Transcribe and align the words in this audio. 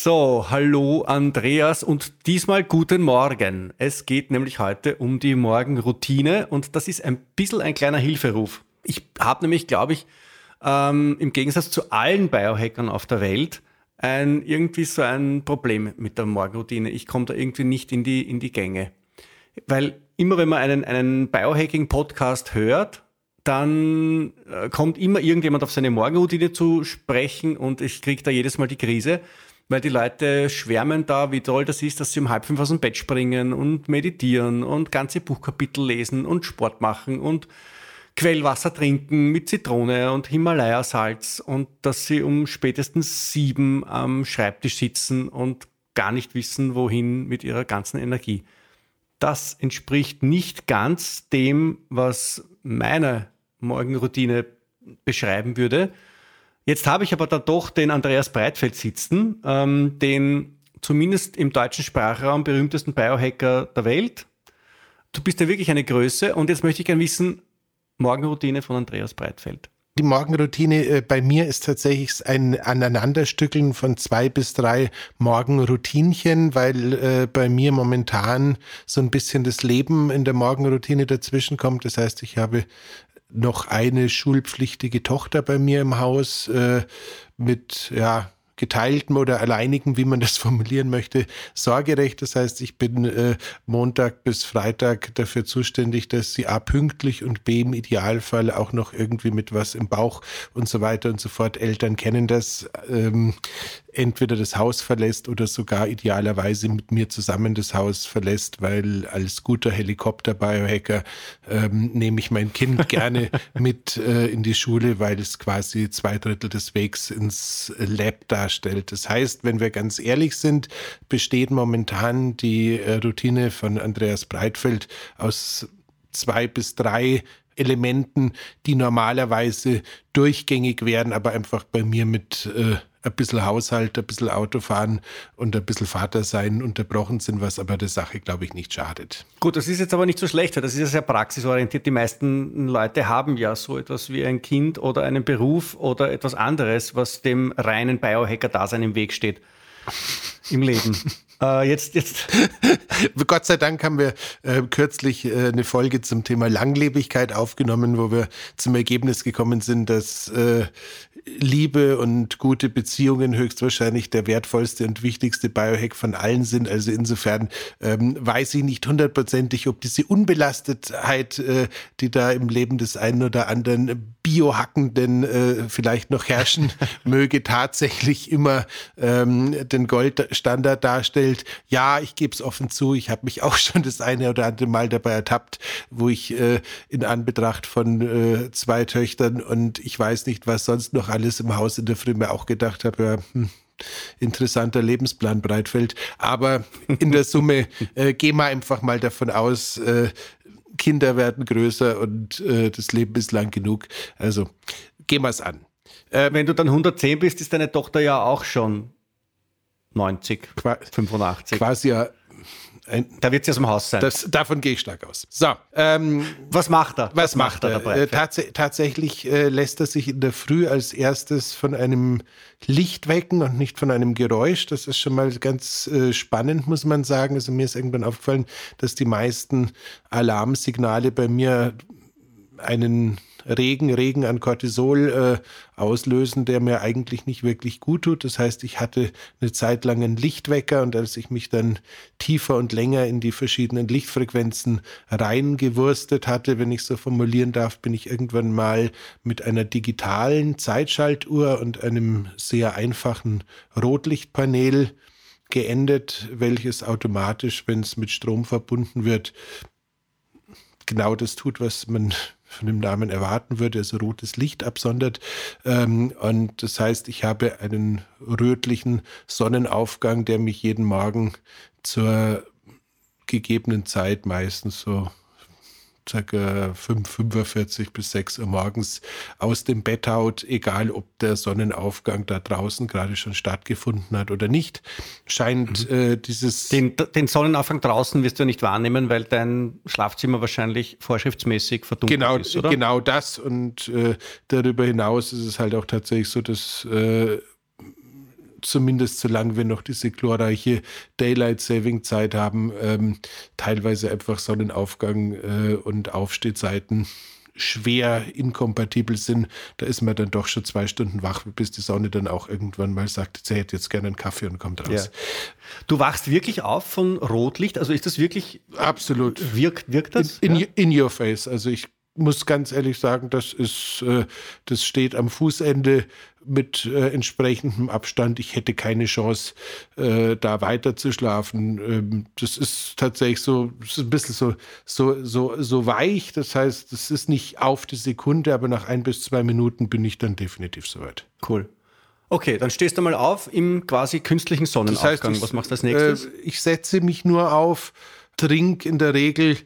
So, 0.00 0.46
hallo 0.48 1.02
Andreas 1.02 1.82
und 1.82 2.24
diesmal 2.28 2.62
guten 2.62 3.02
Morgen. 3.02 3.72
Es 3.78 4.06
geht 4.06 4.30
nämlich 4.30 4.60
heute 4.60 4.94
um 4.94 5.18
die 5.18 5.34
Morgenroutine 5.34 6.46
und 6.46 6.76
das 6.76 6.86
ist 6.86 7.04
ein 7.04 7.18
bisschen 7.34 7.60
ein 7.60 7.74
kleiner 7.74 7.98
Hilferuf. 7.98 8.62
Ich 8.84 9.08
habe 9.18 9.42
nämlich, 9.42 9.66
glaube 9.66 9.94
ich, 9.94 10.06
ähm, 10.62 11.16
im 11.18 11.32
Gegensatz 11.32 11.72
zu 11.72 11.90
allen 11.90 12.28
Biohackern 12.28 12.88
auf 12.88 13.06
der 13.06 13.20
Welt 13.20 13.60
ein, 13.96 14.42
irgendwie 14.42 14.84
so 14.84 15.02
ein 15.02 15.42
Problem 15.44 15.92
mit 15.96 16.16
der 16.16 16.26
Morgenroutine. 16.26 16.90
Ich 16.90 17.08
komme 17.08 17.24
da 17.24 17.34
irgendwie 17.34 17.64
nicht 17.64 17.90
in 17.90 18.04
die, 18.04 18.22
in 18.22 18.38
die 18.38 18.52
Gänge. 18.52 18.92
Weil 19.66 20.00
immer 20.16 20.38
wenn 20.38 20.48
man 20.48 20.60
einen, 20.60 20.84
einen 20.84 21.28
Biohacking-Podcast 21.28 22.54
hört, 22.54 23.02
dann 23.42 24.32
äh, 24.48 24.68
kommt 24.68 24.96
immer 24.96 25.18
irgendjemand 25.18 25.64
auf 25.64 25.72
seine 25.72 25.90
Morgenroutine 25.90 26.52
zu 26.52 26.84
sprechen 26.84 27.56
und 27.56 27.80
ich 27.80 28.00
kriege 28.00 28.22
da 28.22 28.30
jedes 28.30 28.58
Mal 28.58 28.68
die 28.68 28.76
Krise 28.76 29.22
weil 29.68 29.80
die 29.80 29.90
Leute 29.90 30.48
schwärmen 30.48 31.06
da, 31.06 31.30
wie 31.30 31.40
toll 31.40 31.64
das 31.64 31.82
ist, 31.82 32.00
dass 32.00 32.12
sie 32.12 32.20
um 32.20 32.28
halb 32.28 32.46
fünf 32.46 32.58
aus 32.60 32.68
dem 32.68 32.80
Bett 32.80 32.96
springen 32.96 33.52
und 33.52 33.88
meditieren 33.88 34.62
und 34.62 34.90
ganze 34.90 35.20
Buchkapitel 35.20 35.84
lesen 35.84 36.24
und 36.24 36.44
Sport 36.44 36.80
machen 36.80 37.20
und 37.20 37.48
Quellwasser 38.16 38.74
trinken 38.74 39.30
mit 39.30 39.48
Zitrone 39.48 40.10
und 40.10 40.26
Himalaya-Salz 40.26 41.40
und 41.40 41.68
dass 41.82 42.06
sie 42.06 42.22
um 42.22 42.48
spätestens 42.48 43.32
sieben 43.32 43.86
am 43.86 44.24
Schreibtisch 44.24 44.76
sitzen 44.76 45.28
und 45.28 45.68
gar 45.94 46.10
nicht 46.10 46.34
wissen, 46.34 46.74
wohin 46.74 47.28
mit 47.28 47.44
ihrer 47.44 47.64
ganzen 47.64 47.98
Energie. 47.98 48.42
Das 49.20 49.54
entspricht 49.54 50.22
nicht 50.22 50.66
ganz 50.66 51.28
dem, 51.28 51.78
was 51.90 52.44
meine 52.62 53.28
Morgenroutine 53.60 54.46
beschreiben 55.04 55.56
würde. 55.56 55.92
Jetzt 56.68 56.86
habe 56.86 57.02
ich 57.02 57.14
aber 57.14 57.26
da 57.26 57.38
doch 57.38 57.70
den 57.70 57.90
Andreas 57.90 58.28
Breitfeld 58.28 58.74
sitzen, 58.74 59.40
ähm, 59.42 59.98
den 60.00 60.58
zumindest 60.82 61.38
im 61.38 61.50
deutschen 61.50 61.82
Sprachraum 61.82 62.44
berühmtesten 62.44 62.92
Biohacker 62.92 63.70
der 63.74 63.86
Welt. 63.86 64.26
Du 65.12 65.22
bist 65.22 65.40
ja 65.40 65.48
wirklich 65.48 65.70
eine 65.70 65.82
Größe 65.82 66.34
und 66.34 66.50
jetzt 66.50 66.64
möchte 66.64 66.82
ich 66.82 66.86
gerne 66.86 67.00
wissen, 67.00 67.40
Morgenroutine 67.96 68.60
von 68.60 68.76
Andreas 68.76 69.14
Breitfeld. 69.14 69.70
Die 69.98 70.04
Morgenroutine 70.04 70.84
äh, 70.84 71.00
bei 71.00 71.20
mir 71.20 71.48
ist 71.48 71.64
tatsächlich 71.64 72.24
ein 72.24 72.60
Aneinanderstückeln 72.60 73.74
von 73.74 73.96
zwei 73.96 74.28
bis 74.28 74.52
drei 74.52 74.92
Morgenroutinchen, 75.18 76.54
weil 76.54 76.92
äh, 76.92 77.26
bei 77.26 77.48
mir 77.48 77.72
momentan 77.72 78.58
so 78.86 79.00
ein 79.00 79.10
bisschen 79.10 79.42
das 79.42 79.64
Leben 79.64 80.12
in 80.12 80.24
der 80.24 80.34
Morgenroutine 80.34 81.04
dazwischen 81.04 81.56
kommt. 81.56 81.84
Das 81.84 81.98
heißt, 81.98 82.22
ich 82.22 82.38
habe 82.38 82.64
noch 83.30 83.66
eine 83.66 84.08
schulpflichtige 84.08 85.02
Tochter 85.02 85.42
bei 85.42 85.58
mir 85.58 85.80
im 85.80 85.98
Haus 85.98 86.48
äh, 86.48 86.82
mit 87.36 87.92
ja 87.94 88.30
geteiltem 88.58 89.16
oder 89.16 89.40
alleinigem, 89.40 89.96
wie 89.96 90.04
man 90.04 90.20
das 90.20 90.36
formulieren 90.36 90.90
möchte, 90.90 91.26
Sorgerecht. 91.54 92.20
Das 92.20 92.36
heißt, 92.36 92.60
ich 92.60 92.76
bin 92.76 93.06
äh, 93.06 93.36
Montag 93.64 94.24
bis 94.24 94.44
Freitag 94.44 95.14
dafür 95.14 95.46
zuständig, 95.46 96.08
dass 96.08 96.34
sie 96.34 96.46
A 96.46 96.58
pünktlich 96.60 97.24
und 97.24 97.44
B 97.44 97.62
im 97.62 97.72
Idealfall 97.72 98.50
auch 98.50 98.72
noch 98.72 98.92
irgendwie 98.92 99.30
mit 99.30 99.54
was 99.54 99.74
im 99.74 99.88
Bauch 99.88 100.20
und 100.52 100.68
so 100.68 100.82
weiter 100.82 101.08
und 101.08 101.20
so 101.20 101.30
fort. 101.30 101.56
Eltern 101.56 101.96
kennen 101.96 102.26
das. 102.26 102.68
Ähm, 102.90 103.34
entweder 103.92 104.36
das 104.36 104.56
Haus 104.56 104.80
verlässt 104.80 105.28
oder 105.28 105.46
sogar 105.46 105.88
idealerweise 105.88 106.68
mit 106.68 106.92
mir 106.92 107.08
zusammen 107.08 107.54
das 107.54 107.74
Haus 107.74 108.06
verlässt, 108.06 108.60
weil 108.60 109.06
als 109.06 109.42
guter 109.42 109.70
Helikopter-Biohacker 109.70 111.04
ähm, 111.48 111.90
nehme 111.94 112.20
ich 112.20 112.30
mein 112.30 112.52
Kind 112.52 112.88
gerne 112.88 113.30
mit 113.54 113.96
äh, 113.96 114.26
in 114.26 114.42
die 114.42 114.54
Schule, 114.54 114.98
weil 114.98 115.18
es 115.18 115.38
quasi 115.38 115.90
zwei 115.90 116.18
Drittel 116.18 116.50
des 116.50 116.74
Wegs 116.74 117.10
ins 117.10 117.72
Lab 117.78 118.28
darstellt. 118.28 118.92
Das 118.92 119.08
heißt, 119.08 119.44
wenn 119.44 119.60
wir 119.60 119.70
ganz 119.70 119.98
ehrlich 119.98 120.36
sind, 120.36 120.68
besteht 121.08 121.50
momentan 121.50 122.36
die 122.36 122.78
äh, 122.78 122.96
Routine 122.96 123.50
von 123.50 123.78
Andreas 123.78 124.26
Breitfeld 124.26 124.88
aus 125.16 125.66
zwei 126.12 126.46
bis 126.46 126.74
drei 126.74 127.22
Elementen, 127.58 128.32
die 128.66 128.74
normalerweise 128.74 129.82
durchgängig 130.12 130.84
wären, 130.84 131.12
aber 131.12 131.32
einfach 131.32 131.64
bei 131.64 131.82
mir 131.82 132.06
mit 132.06 132.50
äh, 132.56 132.76
ein 133.02 133.12
bisschen 133.12 133.44
Haushalt, 133.44 133.96
ein 133.98 134.04
bisschen 134.04 134.28
Autofahren 134.28 135.00
und 135.36 135.54
ein 135.54 135.64
bisschen 135.64 135.86
Vater 135.86 136.24
sein 136.24 136.62
unterbrochen 136.62 137.20
sind, 137.20 137.40
was 137.40 137.58
aber 137.58 137.76
der 137.76 137.88
Sache, 137.88 138.20
glaube 138.20 138.44
ich, 138.44 138.54
nicht 138.54 138.72
schadet. 138.72 139.24
Gut, 139.40 139.56
das 139.56 139.68
ist 139.68 139.78
jetzt 139.78 139.94
aber 139.94 140.06
nicht 140.06 140.18
so 140.18 140.26
schlecht, 140.26 140.56
das 140.56 140.74
ist 140.74 140.80
ja 140.80 140.86
sehr 140.86 141.02
praxisorientiert. 141.02 141.86
Die 141.86 141.90
meisten 141.90 142.66
Leute 142.68 143.08
haben 143.08 143.36
ja 143.36 143.54
so 143.54 143.78
etwas 143.78 144.10
wie 144.10 144.24
ein 144.24 144.42
Kind 144.42 144.78
oder 144.78 145.02
einen 145.02 145.24
Beruf 145.24 145.74
oder 145.76 146.10
etwas 146.10 146.34
anderes, 146.34 146.94
was 146.94 147.22
dem 147.22 147.52
reinen 147.56 147.98
Biohacker-Dasein 147.98 148.82
im 148.82 148.94
Weg 148.94 149.12
steht 149.12 149.40
im 150.50 150.62
Leben. 150.62 150.96
Äh, 151.40 151.68
jetzt, 151.68 151.94
jetzt. 151.94 152.26
Gott 153.26 153.46
sei 153.46 153.56
Dank 153.56 153.84
haben 153.84 153.98
wir 153.98 154.14
äh, 154.42 154.62
kürzlich 154.62 155.24
äh, 155.24 155.48
eine 155.48 155.62
Folge 155.62 156.00
zum 156.00 156.24
Thema 156.24 156.48
Langlebigkeit 156.48 157.32
aufgenommen, 157.32 157.96
wo 157.96 158.10
wir 158.10 158.28
zum 158.56 158.74
Ergebnis 158.74 159.22
gekommen 159.22 159.60
sind, 159.60 159.88
dass 159.88 160.28
äh, 160.28 160.66
Liebe 161.38 161.98
und 161.98 162.38
gute 162.38 162.68
Beziehungen 162.68 163.34
höchstwahrscheinlich 163.34 164.10
der 164.10 164.26
wertvollste 164.26 164.86
und 164.86 165.02
wichtigste 165.02 165.48
Biohack 165.48 165.94
von 165.94 166.14
allen 166.14 166.44
sind. 166.44 166.68
Also 166.68 166.90
insofern 166.90 167.48
ähm, 167.80 168.16
weiß 168.18 168.54
ich 168.54 168.64
nicht 168.64 168.86
hundertprozentig, 168.86 169.66
ob 169.66 169.80
diese 169.80 170.04
Unbelastetheit, 170.04 171.38
äh, 171.38 171.68
die 172.00 172.10
da 172.10 172.32
im 172.32 172.48
Leben 172.48 172.78
des 172.78 172.96
einen 172.96 173.22
oder 173.22 173.48
anderen 173.48 174.14
Biohackenden 174.22 175.24
äh, 175.24 175.68
vielleicht 175.68 176.10
noch 176.10 176.28
herrschen 176.28 176.70
möge, 177.04 177.42
tatsächlich 177.42 178.30
immer 178.30 178.66
ähm, 178.98 179.68
den 179.68 179.86
Goldstandard 179.86 180.84
darstellt. 180.84 181.44
Ja, 181.68 182.00
ich 182.00 182.14
gebe 182.14 182.34
es 182.34 182.42
offen 182.42 182.68
zu, 182.68 182.94
ich 182.94 183.08
habe 183.08 183.22
mich 183.24 183.42
auch 183.42 183.56
schon 183.56 183.82
das 183.82 184.00
eine 184.00 184.28
oder 184.28 184.46
andere 184.46 184.68
Mal 184.68 184.88
dabei 184.88 185.12
ertappt, 185.12 185.58
wo 185.90 186.08
ich 186.08 186.38
äh, 186.38 186.60
in 186.88 187.04
Anbetracht 187.04 187.66
von 187.66 188.00
äh, 188.00 188.50
zwei 188.50 188.84
Töchtern 188.84 189.40
und 189.40 189.78
ich 189.78 189.98
weiß 189.98 190.26
nicht, 190.26 190.46
was 190.46 190.64
sonst 190.64 190.92
noch 190.92 191.08
alles 191.18 191.40
im 191.40 191.56
Haus 191.56 191.78
in 191.78 191.86
der 191.86 191.96
Früh 191.96 192.14
mir 192.14 192.30
auch 192.30 192.46
gedacht 192.46 192.84
habe, 192.84 193.02
ja, 193.04 193.18
hm, 193.32 193.50
interessanter 194.20 194.82
Lebensplan 194.82 195.42
Breitfeld. 195.42 195.94
Aber 196.16 196.64
in 196.98 197.12
der 197.12 197.24
Summe 197.24 197.66
äh, 197.94 198.14
gehen 198.14 198.36
wir 198.36 198.44
einfach 198.44 198.82
mal 198.82 199.00
davon 199.00 199.30
aus, 199.30 199.78
äh, 199.78 200.10
Kinder 200.76 201.16
werden 201.16 201.44
größer 201.44 201.98
und 201.98 202.38
äh, 202.40 202.70
das 202.70 202.92
Leben 202.92 203.14
ist 203.16 203.32
lang 203.32 203.50
genug. 203.50 203.88
Also 204.16 204.48
gehen 205.08 205.22
wir 205.22 205.28
es 205.28 205.40
an. 205.40 205.60
Äh, 206.10 206.32
wenn 206.32 206.46
du 206.46 206.54
dann 206.54 206.68
110 206.68 207.18
bist, 207.18 207.40
ist 207.40 207.52
deine 207.52 207.72
Tochter 207.72 208.00
ja 208.00 208.22
auch 208.22 208.44
schon 208.44 208.90
90, 209.94 210.54
Qua 210.54 210.78
85. 210.92 211.58
Quasi 211.58 211.88
ja 211.88 212.10
da 213.20 213.32
wird 213.32 213.44
sie 213.44 213.50
aus 213.50 213.56
dem 213.56 213.66
Haus 213.66 213.90
sein. 213.90 214.00
Das, 214.00 214.26
davon 214.30 214.60
gehe 214.60 214.72
ich 214.72 214.80
stark 214.80 215.06
aus. 215.06 215.26
So, 215.28 215.54
ähm, 215.74 216.26
was 216.50 216.68
macht 216.68 216.98
er? 216.98 217.10
Was, 217.14 217.24
was 217.24 217.36
macht 217.36 217.64
er 217.64 217.70
dabei? 217.70 218.00
Äh, 218.00 218.06
tats 218.06 218.40
tatsächlich 218.54 219.30
äh, 219.30 219.48
lässt 219.48 219.80
er 219.80 219.86
sich 219.86 220.08
in 220.08 220.20
der 220.20 220.32
Früh 220.32 220.66
als 220.66 220.92
erstes 220.92 221.52
von 221.52 221.74
einem 221.74 222.22
Licht 222.66 223.08
wecken 223.08 223.42
und 223.42 223.58
nicht 223.58 223.78
von 223.78 223.90
einem 223.90 224.14
Geräusch. 224.14 224.66
Das 224.66 224.86
ist 224.86 224.98
schon 224.98 225.14
mal 225.14 225.30
ganz 225.32 225.86
äh, 225.88 226.12
spannend, 226.12 226.66
muss 226.66 226.84
man 226.84 227.04
sagen. 227.04 227.34
Also 227.34 227.52
mir 227.52 227.64
ist 227.64 227.76
irgendwann 227.76 228.04
aufgefallen, 228.04 228.46
dass 228.78 228.94
die 228.94 229.04
meisten 229.04 229.72
Alarmsignale 230.10 231.12
bei 231.12 231.28
mir 231.28 231.74
einen 232.58 233.18
Regen, 233.46 233.92
Regen 233.92 234.24
an 234.24 234.40
Cortisol 234.40 235.40
äh, 235.40 235.80
auslösen, 235.80 236.44
der 236.44 236.60
mir 236.60 236.80
eigentlich 236.80 237.26
nicht 237.26 237.42
wirklich 237.42 237.80
gut 237.80 238.02
tut. 238.02 238.24
Das 238.24 238.38
heißt, 238.38 238.64
ich 238.64 238.80
hatte 238.80 239.12
eine 239.40 239.52
Zeit 239.52 239.84
lang 239.84 240.02
einen 240.02 240.16
Lichtwecker 240.16 240.82
und 240.82 240.96
als 240.96 241.16
ich 241.16 241.30
mich 241.30 241.48
dann 241.48 241.78
tiefer 242.18 242.56
und 242.56 242.72
länger 242.72 243.06
in 243.06 243.20
die 243.20 243.32
verschiedenen 243.32 243.88
Lichtfrequenzen 243.88 244.80
reingewurstet 245.10 246.26
hatte, 246.26 246.58
wenn 246.58 246.72
ich 246.72 246.82
so 246.82 246.96
formulieren 246.96 247.52
darf, 247.52 247.78
bin 247.78 247.94
ich 247.94 248.08
irgendwann 248.08 248.52
mal 248.52 248.90
mit 249.22 249.42
einer 249.42 249.64
digitalen 249.64 250.58
Zeitschaltuhr 250.58 251.60
und 251.60 251.82
einem 251.82 252.28
sehr 252.36 252.74
einfachen 252.74 253.44
Rotlichtpanel 253.80 254.92
geendet, 255.50 256.28
welches 256.32 256.82
automatisch, 256.82 257.64
wenn 257.66 257.80
es 257.80 257.96
mit 257.96 258.10
Strom 258.10 258.44
verbunden 258.44 259.04
wird, 259.04 259.32
genau 260.86 261.14
das 261.14 261.36
tut, 261.36 261.60
was 261.60 261.86
man 261.86 262.12
von 262.48 262.66
dem 262.66 262.78
Namen 262.80 263.10
erwarten 263.10 263.58
würde, 263.58 263.78
also 263.78 263.98
rotes 263.98 264.36
Licht 264.36 264.64
absondert. 264.64 265.20
Ähm, 265.64 266.12
und 266.20 266.62
das 266.62 266.80
heißt, 266.80 267.08
ich 267.08 267.24
habe 267.24 267.60
einen 267.60 268.00
rötlichen 268.20 269.02
Sonnenaufgang, 269.26 270.24
der 270.24 270.38
mich 270.38 270.62
jeden 270.62 270.84
Morgen 270.84 271.34
zur 271.82 272.44
gegebenen 273.26 273.84
Zeit 273.86 274.26
meistens 274.26 274.80
so 274.80 275.10
circa 276.08 276.72
5, 276.74 277.08
45 277.08 277.92
bis 277.92 278.10
6 278.12 278.38
Uhr 278.38 278.46
morgens 278.46 279.00
aus 279.38 279.64
dem 279.64 279.82
Bett 279.82 280.06
haut, 280.06 280.44
egal 280.44 280.90
ob 280.90 281.06
der 281.18 281.36
Sonnenaufgang 281.36 282.26
da 282.26 282.38
draußen 282.40 282.86
gerade 282.86 283.16
schon 283.16 283.34
stattgefunden 283.34 284.16
hat 284.16 284.30
oder 284.30 284.48
nicht, 284.48 284.82
scheint 285.26 285.90
mhm. 285.90 285.96
äh, 285.96 286.16
dieses... 286.16 286.68
Den, 286.68 286.94
den, 286.96 287.26
Sonnenaufgang 287.26 287.80
draußen 287.80 288.22
wirst 288.22 288.40
du 288.40 288.44
nicht 288.44 288.62
wahrnehmen, 288.62 289.08
weil 289.08 289.24
dein 289.24 289.80
Schlafzimmer 289.86 290.40
wahrscheinlich 290.40 290.96
vorschriftsmäßig 291.00 291.84
verdunkelt 291.84 292.20
genau, 292.20 292.36
ist, 292.36 292.56
oder? 292.56 292.70
Genau 292.70 293.00
das 293.00 293.38
und 293.38 293.88
äh, 293.88 294.16
darüber 294.48 294.84
hinaus 294.84 295.32
ist 295.32 295.44
es 295.44 295.58
halt 295.58 295.74
auch 295.74 295.84
tatsächlich 295.84 296.28
so, 296.28 296.40
dass... 296.40 296.84
Äh, 296.84 297.38
zumindest 298.62 299.20
solange 299.20 299.56
wir 299.56 299.64
noch 299.64 299.82
diese 299.82 300.10
glorreiche 300.10 300.82
Daylight 301.18 301.60
Saving 301.60 302.02
Zeit 302.02 302.34
haben, 302.34 302.72
ähm, 302.80 303.18
teilweise 303.56 304.10
einfach 304.10 304.38
Sonnenaufgang 304.38 305.32
äh, 305.32 305.74
und 305.74 306.14
Aufstehzeiten 306.14 307.06
schwer 307.60 308.24
inkompatibel 308.34 309.16
sind, 309.16 309.48
da 309.76 309.86
ist 309.86 310.00
man 310.00 310.14
dann 310.14 310.30
doch 310.30 310.46
schon 310.46 310.64
zwei 310.64 310.86
Stunden 310.86 311.22
wach, 311.22 311.44
bis 311.44 311.70
die 311.70 311.80
Sonne 311.80 312.08
dann 312.08 312.28
auch 312.28 312.48
irgendwann 312.48 312.94
mal 312.94 313.08
sagt, 313.08 313.40
sie 313.44 313.56
hätte 313.56 313.76
jetzt 313.76 313.90
gerne 313.90 314.06
einen 314.06 314.16
Kaffee 314.16 314.46
und 314.46 314.58
kommt 314.58 314.88
raus. 314.88 315.10
Ja. 315.12 315.20
Du 315.86 315.98
wachst 315.98 316.30
wirklich 316.30 316.62
auf 316.62 316.84
von 316.84 317.18
Rotlicht? 317.18 317.78
Also 317.78 317.92
ist 317.92 318.06
das 318.06 318.18
wirklich. 318.18 318.60
Absolut. 318.76 319.54
Wirkt, 319.54 319.92
wirkt 319.92 320.14
das? 320.14 320.38
In, 320.38 320.56
in, 320.56 320.68
in 320.74 321.00
your 321.00 321.10
face. 321.10 321.48
Also 321.48 321.70
ich 321.70 321.88
muss 322.18 322.46
ganz 322.46 322.72
ehrlich 322.72 322.98
sagen, 322.98 323.30
das 323.30 323.52
ist, 323.52 324.02
äh, 324.02 324.26
das 324.66 324.84
steht 324.84 325.14
am 325.14 325.28
Fußende 325.28 326.06
mit 326.44 326.86
äh, 326.86 327.08
entsprechendem 327.10 327.90
Abstand. 327.90 328.38
Ich 328.40 328.56
hätte 328.56 328.74
keine 328.74 329.04
Chance, 329.04 329.54
äh, 329.96 330.36
da 330.36 330.60
weiter 330.60 330.96
zu 330.96 331.12
schlafen. 331.12 331.78
Ähm, 331.78 332.26
das 332.36 332.56
ist 332.56 332.96
tatsächlich 332.96 333.42
so, 333.42 333.72
ist 333.82 333.98
ein 333.98 334.10
bisschen 334.10 334.34
so, 334.34 334.54
so, 334.84 335.24
so, 335.24 335.60
so 335.62 335.86
weich. 335.86 336.32
Das 336.32 336.54
heißt, 336.54 336.92
das 336.92 337.10
ist 337.10 337.28
nicht 337.28 337.60
auf 337.60 337.86
die 337.86 337.96
Sekunde, 337.96 338.54
aber 338.54 338.68
nach 338.68 338.88
ein 338.88 339.02
bis 339.02 339.22
zwei 339.22 339.42
Minuten 339.42 339.88
bin 339.88 340.04
ich 340.04 340.18
dann 340.18 340.36
definitiv 340.36 340.86
soweit. 340.86 341.26
Cool. 341.46 341.68
Okay, 342.30 342.58
dann 342.58 342.70
stehst 342.70 342.98
du 342.98 343.02
mal 343.02 343.14
auf 343.14 343.52
im 343.52 343.86
quasi 343.86 344.20
künstlichen 344.20 344.66
Sonnenaufgang. 344.66 345.12
Das 345.12 345.24
heißt, 345.24 345.36
ich, 345.36 345.42
Was 345.42 345.52
machst 345.52 345.70
du 345.70 345.74
als 345.74 345.82
nächstes? 345.82 346.28
Ich 346.42 346.60
setze 346.60 347.00
mich 347.00 347.24
nur 347.24 347.52
auf, 347.52 347.92
trink 348.36 348.84
in 348.84 348.98
der 348.98 349.14
Regel 349.14 349.56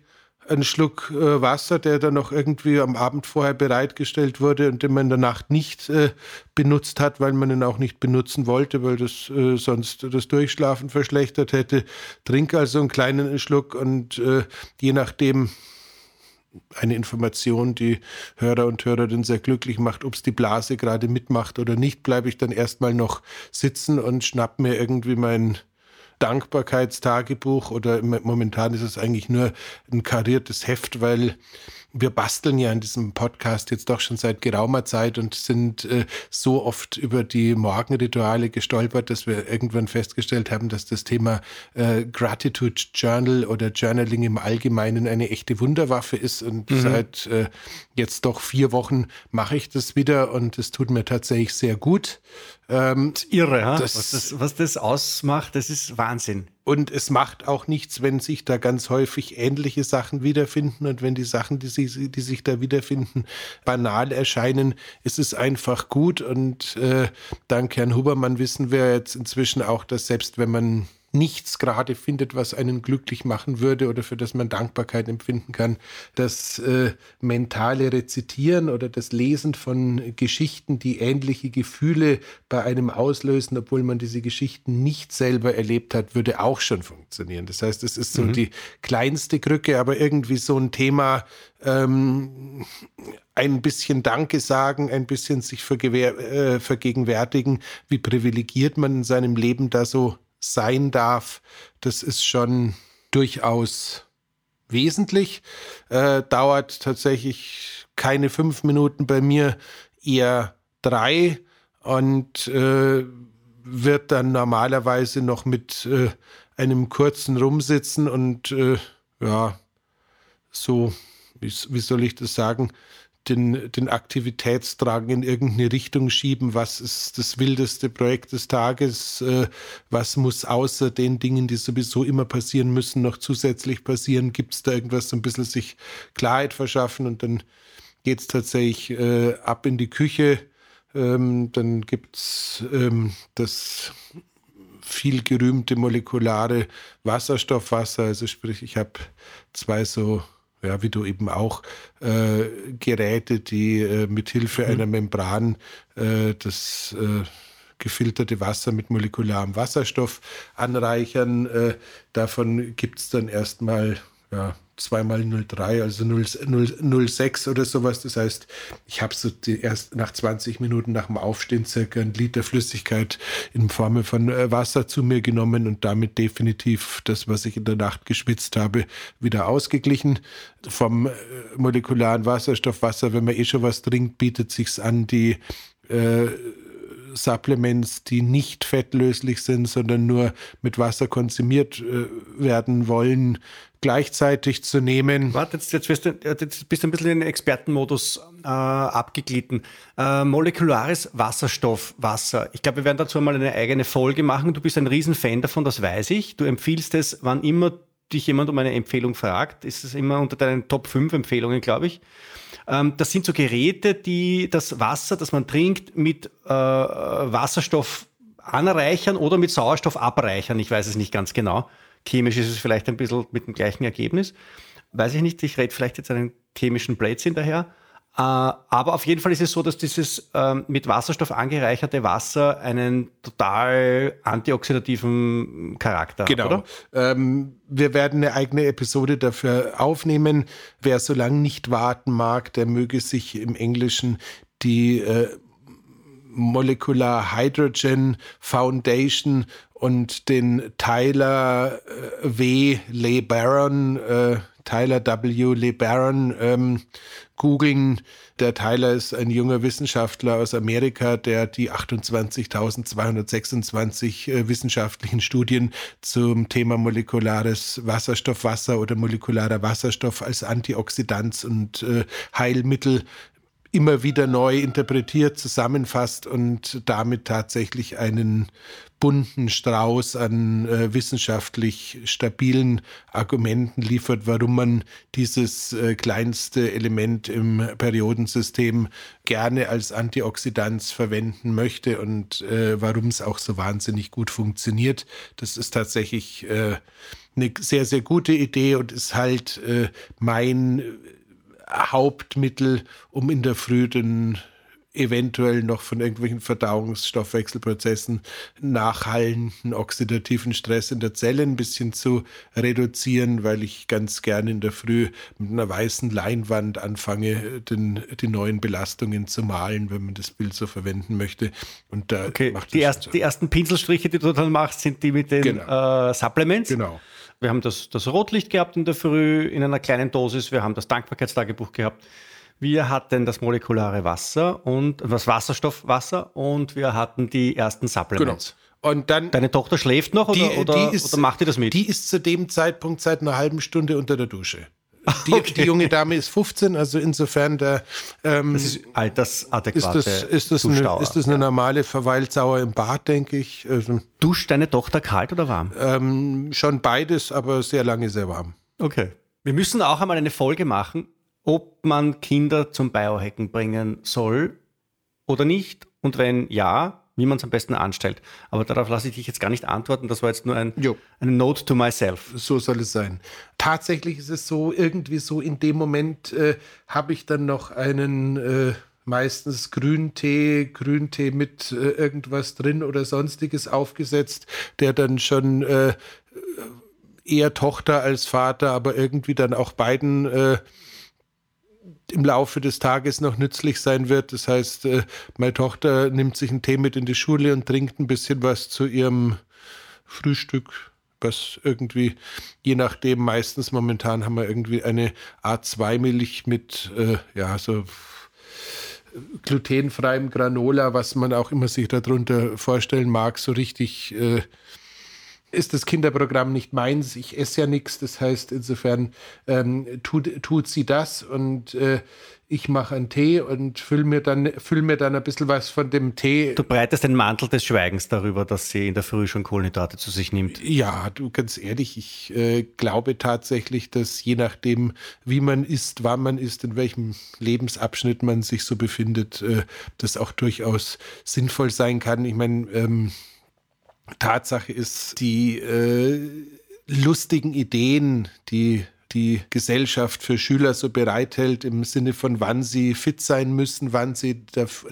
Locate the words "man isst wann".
435.41-436.21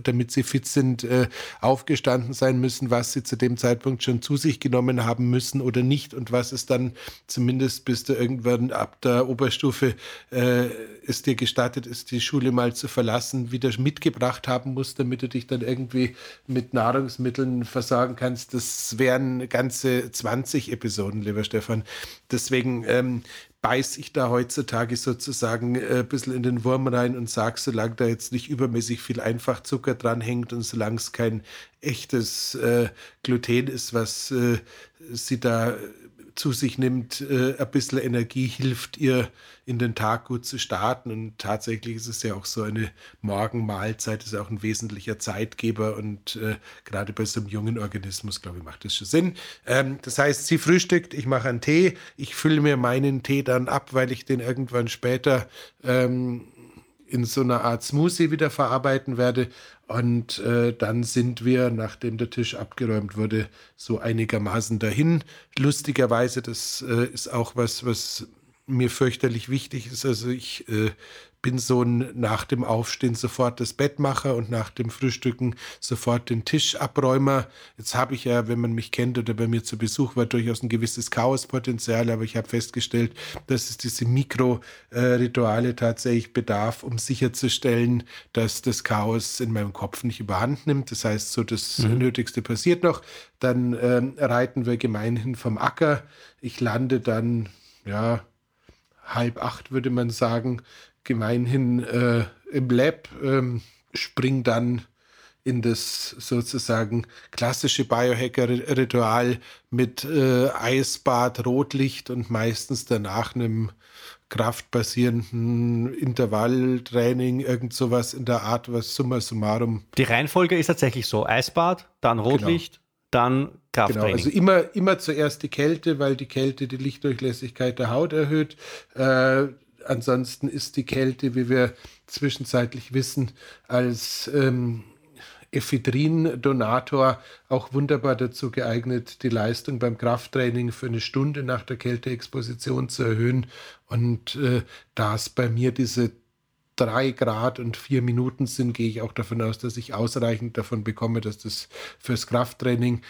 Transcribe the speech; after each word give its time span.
damit 0.02 0.30
sie 0.30 0.42
fit 0.42 0.66
sind, 0.66 1.04
äh, 1.04 1.28
aufgestanden 1.60 2.32
sein 2.32 2.60
müssen, 2.60 2.90
was 2.90 3.12
sie 3.12 3.22
zu 3.22 3.36
dem 3.36 3.56
Zeitpunkt 3.56 4.02
schon 4.02 4.22
zu 4.22 4.36
sich 4.36 4.60
genommen 4.60 5.04
haben 5.04 5.30
müssen 5.30 5.60
oder 5.60 5.82
nicht 5.82 6.14
und 6.14 6.32
was 6.32 6.52
es 6.52 6.66
dann 6.66 6.92
zumindest 7.26 7.84
bis 7.84 8.04
du 8.04 8.14
irgendwann 8.14 8.72
ab 8.72 9.00
der 9.00 9.28
Oberstufe 9.28 9.94
äh, 10.30 10.66
es 11.06 11.22
dir 11.22 11.34
gestattet 11.34 11.86
ist, 11.86 12.10
die 12.10 12.20
Schule 12.20 12.52
mal 12.52 12.74
zu 12.74 12.88
verlassen, 12.88 13.52
wieder 13.52 13.70
mitgebracht 13.78 14.48
haben 14.48 14.74
musst, 14.74 14.98
damit 14.98 15.22
du 15.22 15.28
dich 15.28 15.46
dann 15.46 15.60
irgendwie 15.60 16.16
mit 16.46 16.74
Nahrungsmitteln 16.74 17.64
versorgen 17.64 18.16
kannst. 18.16 18.54
Das 18.54 18.98
wären 18.98 19.48
ganze 19.48 20.10
20 20.10 20.72
Episoden, 20.72 21.22
lieber 21.22 21.44
Stefan. 21.44 21.84
Deswegen 22.30 22.84
ähm, 22.86 23.22
beiß 23.62 23.98
ich 23.98 24.12
da 24.12 24.30
heutzutage 24.30 24.96
sozusagen 24.96 25.74
äh, 25.76 26.00
ein 26.00 26.08
bisschen 26.08 26.34
in 26.34 26.42
den 26.42 26.64
Wurm 26.64 26.86
rein 26.86 27.16
und 27.16 27.28
sage, 27.28 27.60
solange 27.60 27.94
da 27.94 28.06
jetzt 28.06 28.32
nicht 28.32 28.48
übermäßig 28.48 29.02
viel 29.02 29.20
Einfachzucker 29.20 29.94
dran 29.94 30.20
hängt 30.20 30.52
und 30.52 30.62
solange 30.62 30.96
es 30.96 31.12
kein 31.12 31.42
echtes 31.80 32.54
äh, 32.54 32.88
Gluten 33.22 33.66
ist, 33.66 33.92
was 33.94 34.30
äh, 34.30 34.58
sie 35.12 35.40
da 35.40 35.76
zu 36.40 36.52
sich 36.52 36.78
nimmt, 36.78 37.20
äh, 37.20 37.54
ein 37.58 37.70
bisschen 37.70 37.98
Energie 37.98 38.46
hilft 38.46 38.96
ihr 38.96 39.28
in 39.66 39.78
den 39.78 39.94
Tag 39.94 40.24
gut 40.24 40.46
zu 40.46 40.58
starten. 40.58 41.10
Und 41.10 41.36
tatsächlich 41.36 41.96
ist 41.96 42.06
es 42.06 42.22
ja 42.22 42.34
auch 42.34 42.46
so 42.46 42.62
eine 42.62 42.90
Morgenmahlzeit, 43.20 44.24
ist 44.24 44.34
auch 44.34 44.48
ein 44.48 44.62
wesentlicher 44.62 45.18
Zeitgeber 45.18 45.98
und 45.98 46.36
äh, 46.36 46.56
gerade 46.86 47.12
bei 47.12 47.26
so 47.26 47.40
einem 47.40 47.50
jungen 47.50 47.78
Organismus, 47.78 48.40
glaube 48.40 48.56
ich, 48.56 48.64
macht 48.64 48.86
das 48.86 48.94
schon 48.94 49.06
Sinn. 49.06 49.34
Ähm, 49.66 49.98
das 50.00 50.18
heißt, 50.18 50.46
sie 50.46 50.56
frühstückt, 50.56 51.12
ich 51.12 51.26
mache 51.26 51.50
einen 51.50 51.60
Tee, 51.60 51.98
ich 52.16 52.34
fülle 52.34 52.62
mir 52.62 52.78
meinen 52.78 53.22
Tee 53.22 53.42
dann 53.42 53.68
ab, 53.68 53.92
weil 53.92 54.10
ich 54.10 54.24
den 54.24 54.40
irgendwann 54.40 54.88
später 54.88 55.46
ähm, 55.84 56.46
in 57.06 57.26
so 57.26 57.42
einer 57.42 57.64
Art 57.64 57.82
Smoothie 57.82 58.30
wieder 58.30 58.48
verarbeiten 58.48 59.18
werde. 59.18 59.48
Und 59.90 60.38
äh, 60.38 60.72
dann 60.72 61.02
sind 61.02 61.44
wir, 61.44 61.68
nachdem 61.70 62.16
der 62.16 62.30
Tisch 62.30 62.54
abgeräumt 62.54 63.16
wurde, 63.16 63.48
so 63.76 63.98
einigermaßen 63.98 64.78
dahin. 64.78 65.24
Lustigerweise, 65.58 66.42
das 66.42 66.84
äh, 66.88 67.06
ist 67.06 67.26
auch 67.26 67.56
was, 67.56 67.84
was 67.84 68.28
mir 68.68 68.88
fürchterlich 68.88 69.48
wichtig 69.48 69.88
ist. 69.88 70.06
Also 70.06 70.28
ich 70.28 70.68
äh, 70.68 70.92
bin 71.42 71.58
so 71.58 71.82
ein 71.82 72.10
nach 72.14 72.44
dem 72.44 72.64
Aufstehen 72.64 73.14
sofort 73.14 73.60
das 73.60 73.72
Bettmacher 73.72 74.34
und 74.34 74.50
nach 74.50 74.70
dem 74.70 74.90
Frühstücken 74.90 75.54
sofort 75.80 76.30
den 76.30 76.44
Tischabräumer. 76.44 77.46
Jetzt 77.78 77.94
habe 77.94 78.14
ich 78.14 78.24
ja, 78.24 78.48
wenn 78.48 78.60
man 78.60 78.72
mich 78.72 78.90
kennt 78.90 79.18
oder 79.18 79.32
bei 79.34 79.46
mir 79.46 79.64
zu 79.64 79.78
Besuch 79.78 80.16
war, 80.16 80.26
durchaus 80.26 80.62
ein 80.62 80.68
gewisses 80.68 81.10
Chaospotenzial, 81.10 82.10
aber 82.10 82.24
ich 82.24 82.36
habe 82.36 82.48
festgestellt, 82.48 83.12
dass 83.46 83.70
es 83.70 83.78
diese 83.78 84.04
Mikrorituale 84.04 85.76
tatsächlich 85.76 86.32
bedarf, 86.32 86.82
um 86.82 86.98
sicherzustellen, 86.98 88.04
dass 88.32 88.62
das 88.62 88.84
Chaos 88.84 89.40
in 89.40 89.52
meinem 89.52 89.72
Kopf 89.72 90.04
nicht 90.04 90.20
überhand 90.20 90.66
nimmt. 90.66 90.90
Das 90.90 91.04
heißt, 91.04 91.32
so 91.32 91.42
das 91.42 91.78
mhm. 91.78 91.98
Nötigste 91.98 92.42
passiert 92.42 92.82
noch. 92.82 93.02
Dann 93.38 93.76
ähm, 93.80 94.14
reiten 94.18 94.66
wir 94.66 94.76
gemeinhin 94.76 95.34
vom 95.34 95.56
Acker. 95.56 96.02
Ich 96.40 96.60
lande 96.60 97.00
dann, 97.00 97.48
ja, 97.86 98.24
halb 99.14 99.42
acht 99.42 99.72
würde 99.72 99.90
man 99.90 100.10
sagen, 100.10 100.62
gemeinhin 101.04 101.82
äh, 101.84 102.24
im 102.52 102.68
Lab, 102.68 103.08
ähm, 103.22 103.62
spring 103.94 104.42
dann 104.42 104.82
in 105.42 105.62
das 105.62 106.10
sozusagen 106.10 107.06
klassische 107.30 107.84
Biohacker-Ritual 107.84 109.38
mit 109.70 110.04
äh, 110.04 110.48
Eisbad, 110.50 111.46
Rotlicht 111.46 112.10
und 112.10 112.30
meistens 112.30 112.84
danach 112.84 113.34
einem 113.34 113.70
kraftbasierenden 114.28 115.92
Intervalltraining, 115.94 117.40
irgend 117.40 117.72
sowas 117.72 118.14
in 118.14 118.24
der 118.26 118.42
Art, 118.42 118.72
was 118.72 118.94
summa 118.94 119.20
summarum. 119.20 119.84
Die 119.96 120.04
Reihenfolge 120.04 120.56
ist 120.58 120.66
tatsächlich 120.66 121.06
so: 121.06 121.26
Eisbad, 121.26 121.88
dann 122.00 122.18
genau. 122.18 122.30
Rotlicht, 122.30 122.74
genau. 122.74 122.84
dann 123.10 123.50
Krafttraining. 123.72 124.16
Genau, 124.16 124.16
also 124.16 124.30
immer, 124.30 124.74
immer 124.74 124.98
zuerst 124.98 125.42
die 125.42 125.48
Kälte, 125.48 125.98
weil 125.98 126.16
die 126.16 126.26
Kälte 126.26 126.68
die 126.68 126.76
Lichtdurchlässigkeit 126.76 127.78
der 127.78 127.90
Haut 127.90 128.12
erhöht. 128.12 128.56
Äh, 128.94 129.48
ansonsten 129.86 130.48
ist 130.48 130.76
die 130.76 130.84
Kälte, 130.84 131.34
wie 131.34 131.48
wir 131.48 131.74
zwischenzeitlich 132.06 132.92
wissen, 132.92 133.32
als 133.68 134.30
ähm, 134.34 134.84
Ephedrin-Donator 135.52 137.20
auch 137.48 137.72
wunderbar 137.72 138.16
dazu 138.16 138.50
geeignet, 138.50 139.22
die 139.22 139.28
Leistung 139.28 139.78
beim 139.78 139.98
Krafttraining 139.98 140.72
für 140.72 140.86
eine 140.86 141.00
Stunde 141.00 141.42
nach 141.42 141.62
der 141.62 141.76
Kälteexposition 141.76 142.88
zu 142.88 143.02
erhöhen. 143.02 143.46
Und 143.86 144.36
äh, 144.36 144.62
da 144.94 145.14
es 145.14 145.28
bei 145.28 145.48
mir 145.48 145.72
diese 145.72 146.12
drei 146.76 147.10
Grad 147.10 147.58
und 147.58 147.76
vier 147.76 148.00
Minuten 148.00 148.46
sind, 148.46 148.72
gehe 148.72 148.88
ich 148.88 149.02
auch 149.02 149.12
davon 149.12 149.42
aus, 149.42 149.58
dass 149.58 149.76
ich 149.76 149.92
ausreichend 149.92 150.56
davon 150.56 150.84
bekomme, 150.84 151.20
dass 151.20 151.38
das 151.38 151.68
fürs 151.98 152.26
Krafttraining 152.26 153.02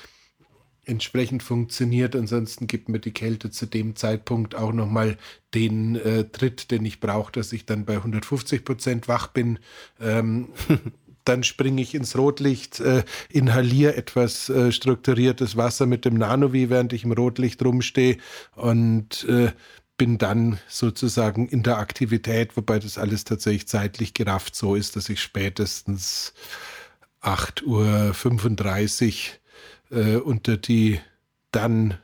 entsprechend 0.90 1.42
funktioniert. 1.42 2.14
Ansonsten 2.14 2.66
gibt 2.66 2.88
mir 2.88 2.98
die 2.98 3.12
Kälte 3.12 3.50
zu 3.50 3.66
dem 3.66 3.96
Zeitpunkt 3.96 4.54
auch 4.54 4.72
nochmal 4.72 5.16
den 5.54 5.96
äh, 5.96 6.24
Tritt, 6.24 6.70
den 6.70 6.84
ich 6.84 7.00
brauche, 7.00 7.32
dass 7.32 7.52
ich 7.52 7.64
dann 7.64 7.84
bei 7.84 7.96
150 7.96 8.64
Prozent 8.64 9.08
wach 9.08 9.28
bin. 9.28 9.58
Ähm, 10.00 10.48
dann 11.24 11.44
springe 11.44 11.80
ich 11.80 11.94
ins 11.94 12.16
Rotlicht, 12.16 12.80
äh, 12.80 13.04
inhaliere 13.28 13.96
etwas 13.96 14.48
äh, 14.48 14.72
strukturiertes 14.72 15.56
Wasser 15.56 15.86
mit 15.86 16.04
dem 16.04 16.14
Nanovi, 16.14 16.70
während 16.70 16.92
ich 16.92 17.04
im 17.04 17.12
Rotlicht 17.12 17.64
rumstehe 17.64 18.16
und 18.56 19.24
äh, 19.28 19.52
bin 19.96 20.16
dann 20.18 20.58
sozusagen 20.66 21.46
in 21.48 21.62
der 21.62 21.78
Aktivität, 21.78 22.56
wobei 22.56 22.78
das 22.78 22.96
alles 22.96 23.24
tatsächlich 23.24 23.68
zeitlich 23.68 24.14
gerafft 24.14 24.56
so 24.56 24.74
ist, 24.74 24.96
dass 24.96 25.10
ich 25.10 25.20
spätestens 25.20 26.32
8.35 27.22 27.64
Uhr 27.66 29.39
äh, 29.90 30.16
unter 30.16 30.56
die 30.56 31.00
dann 31.52 31.98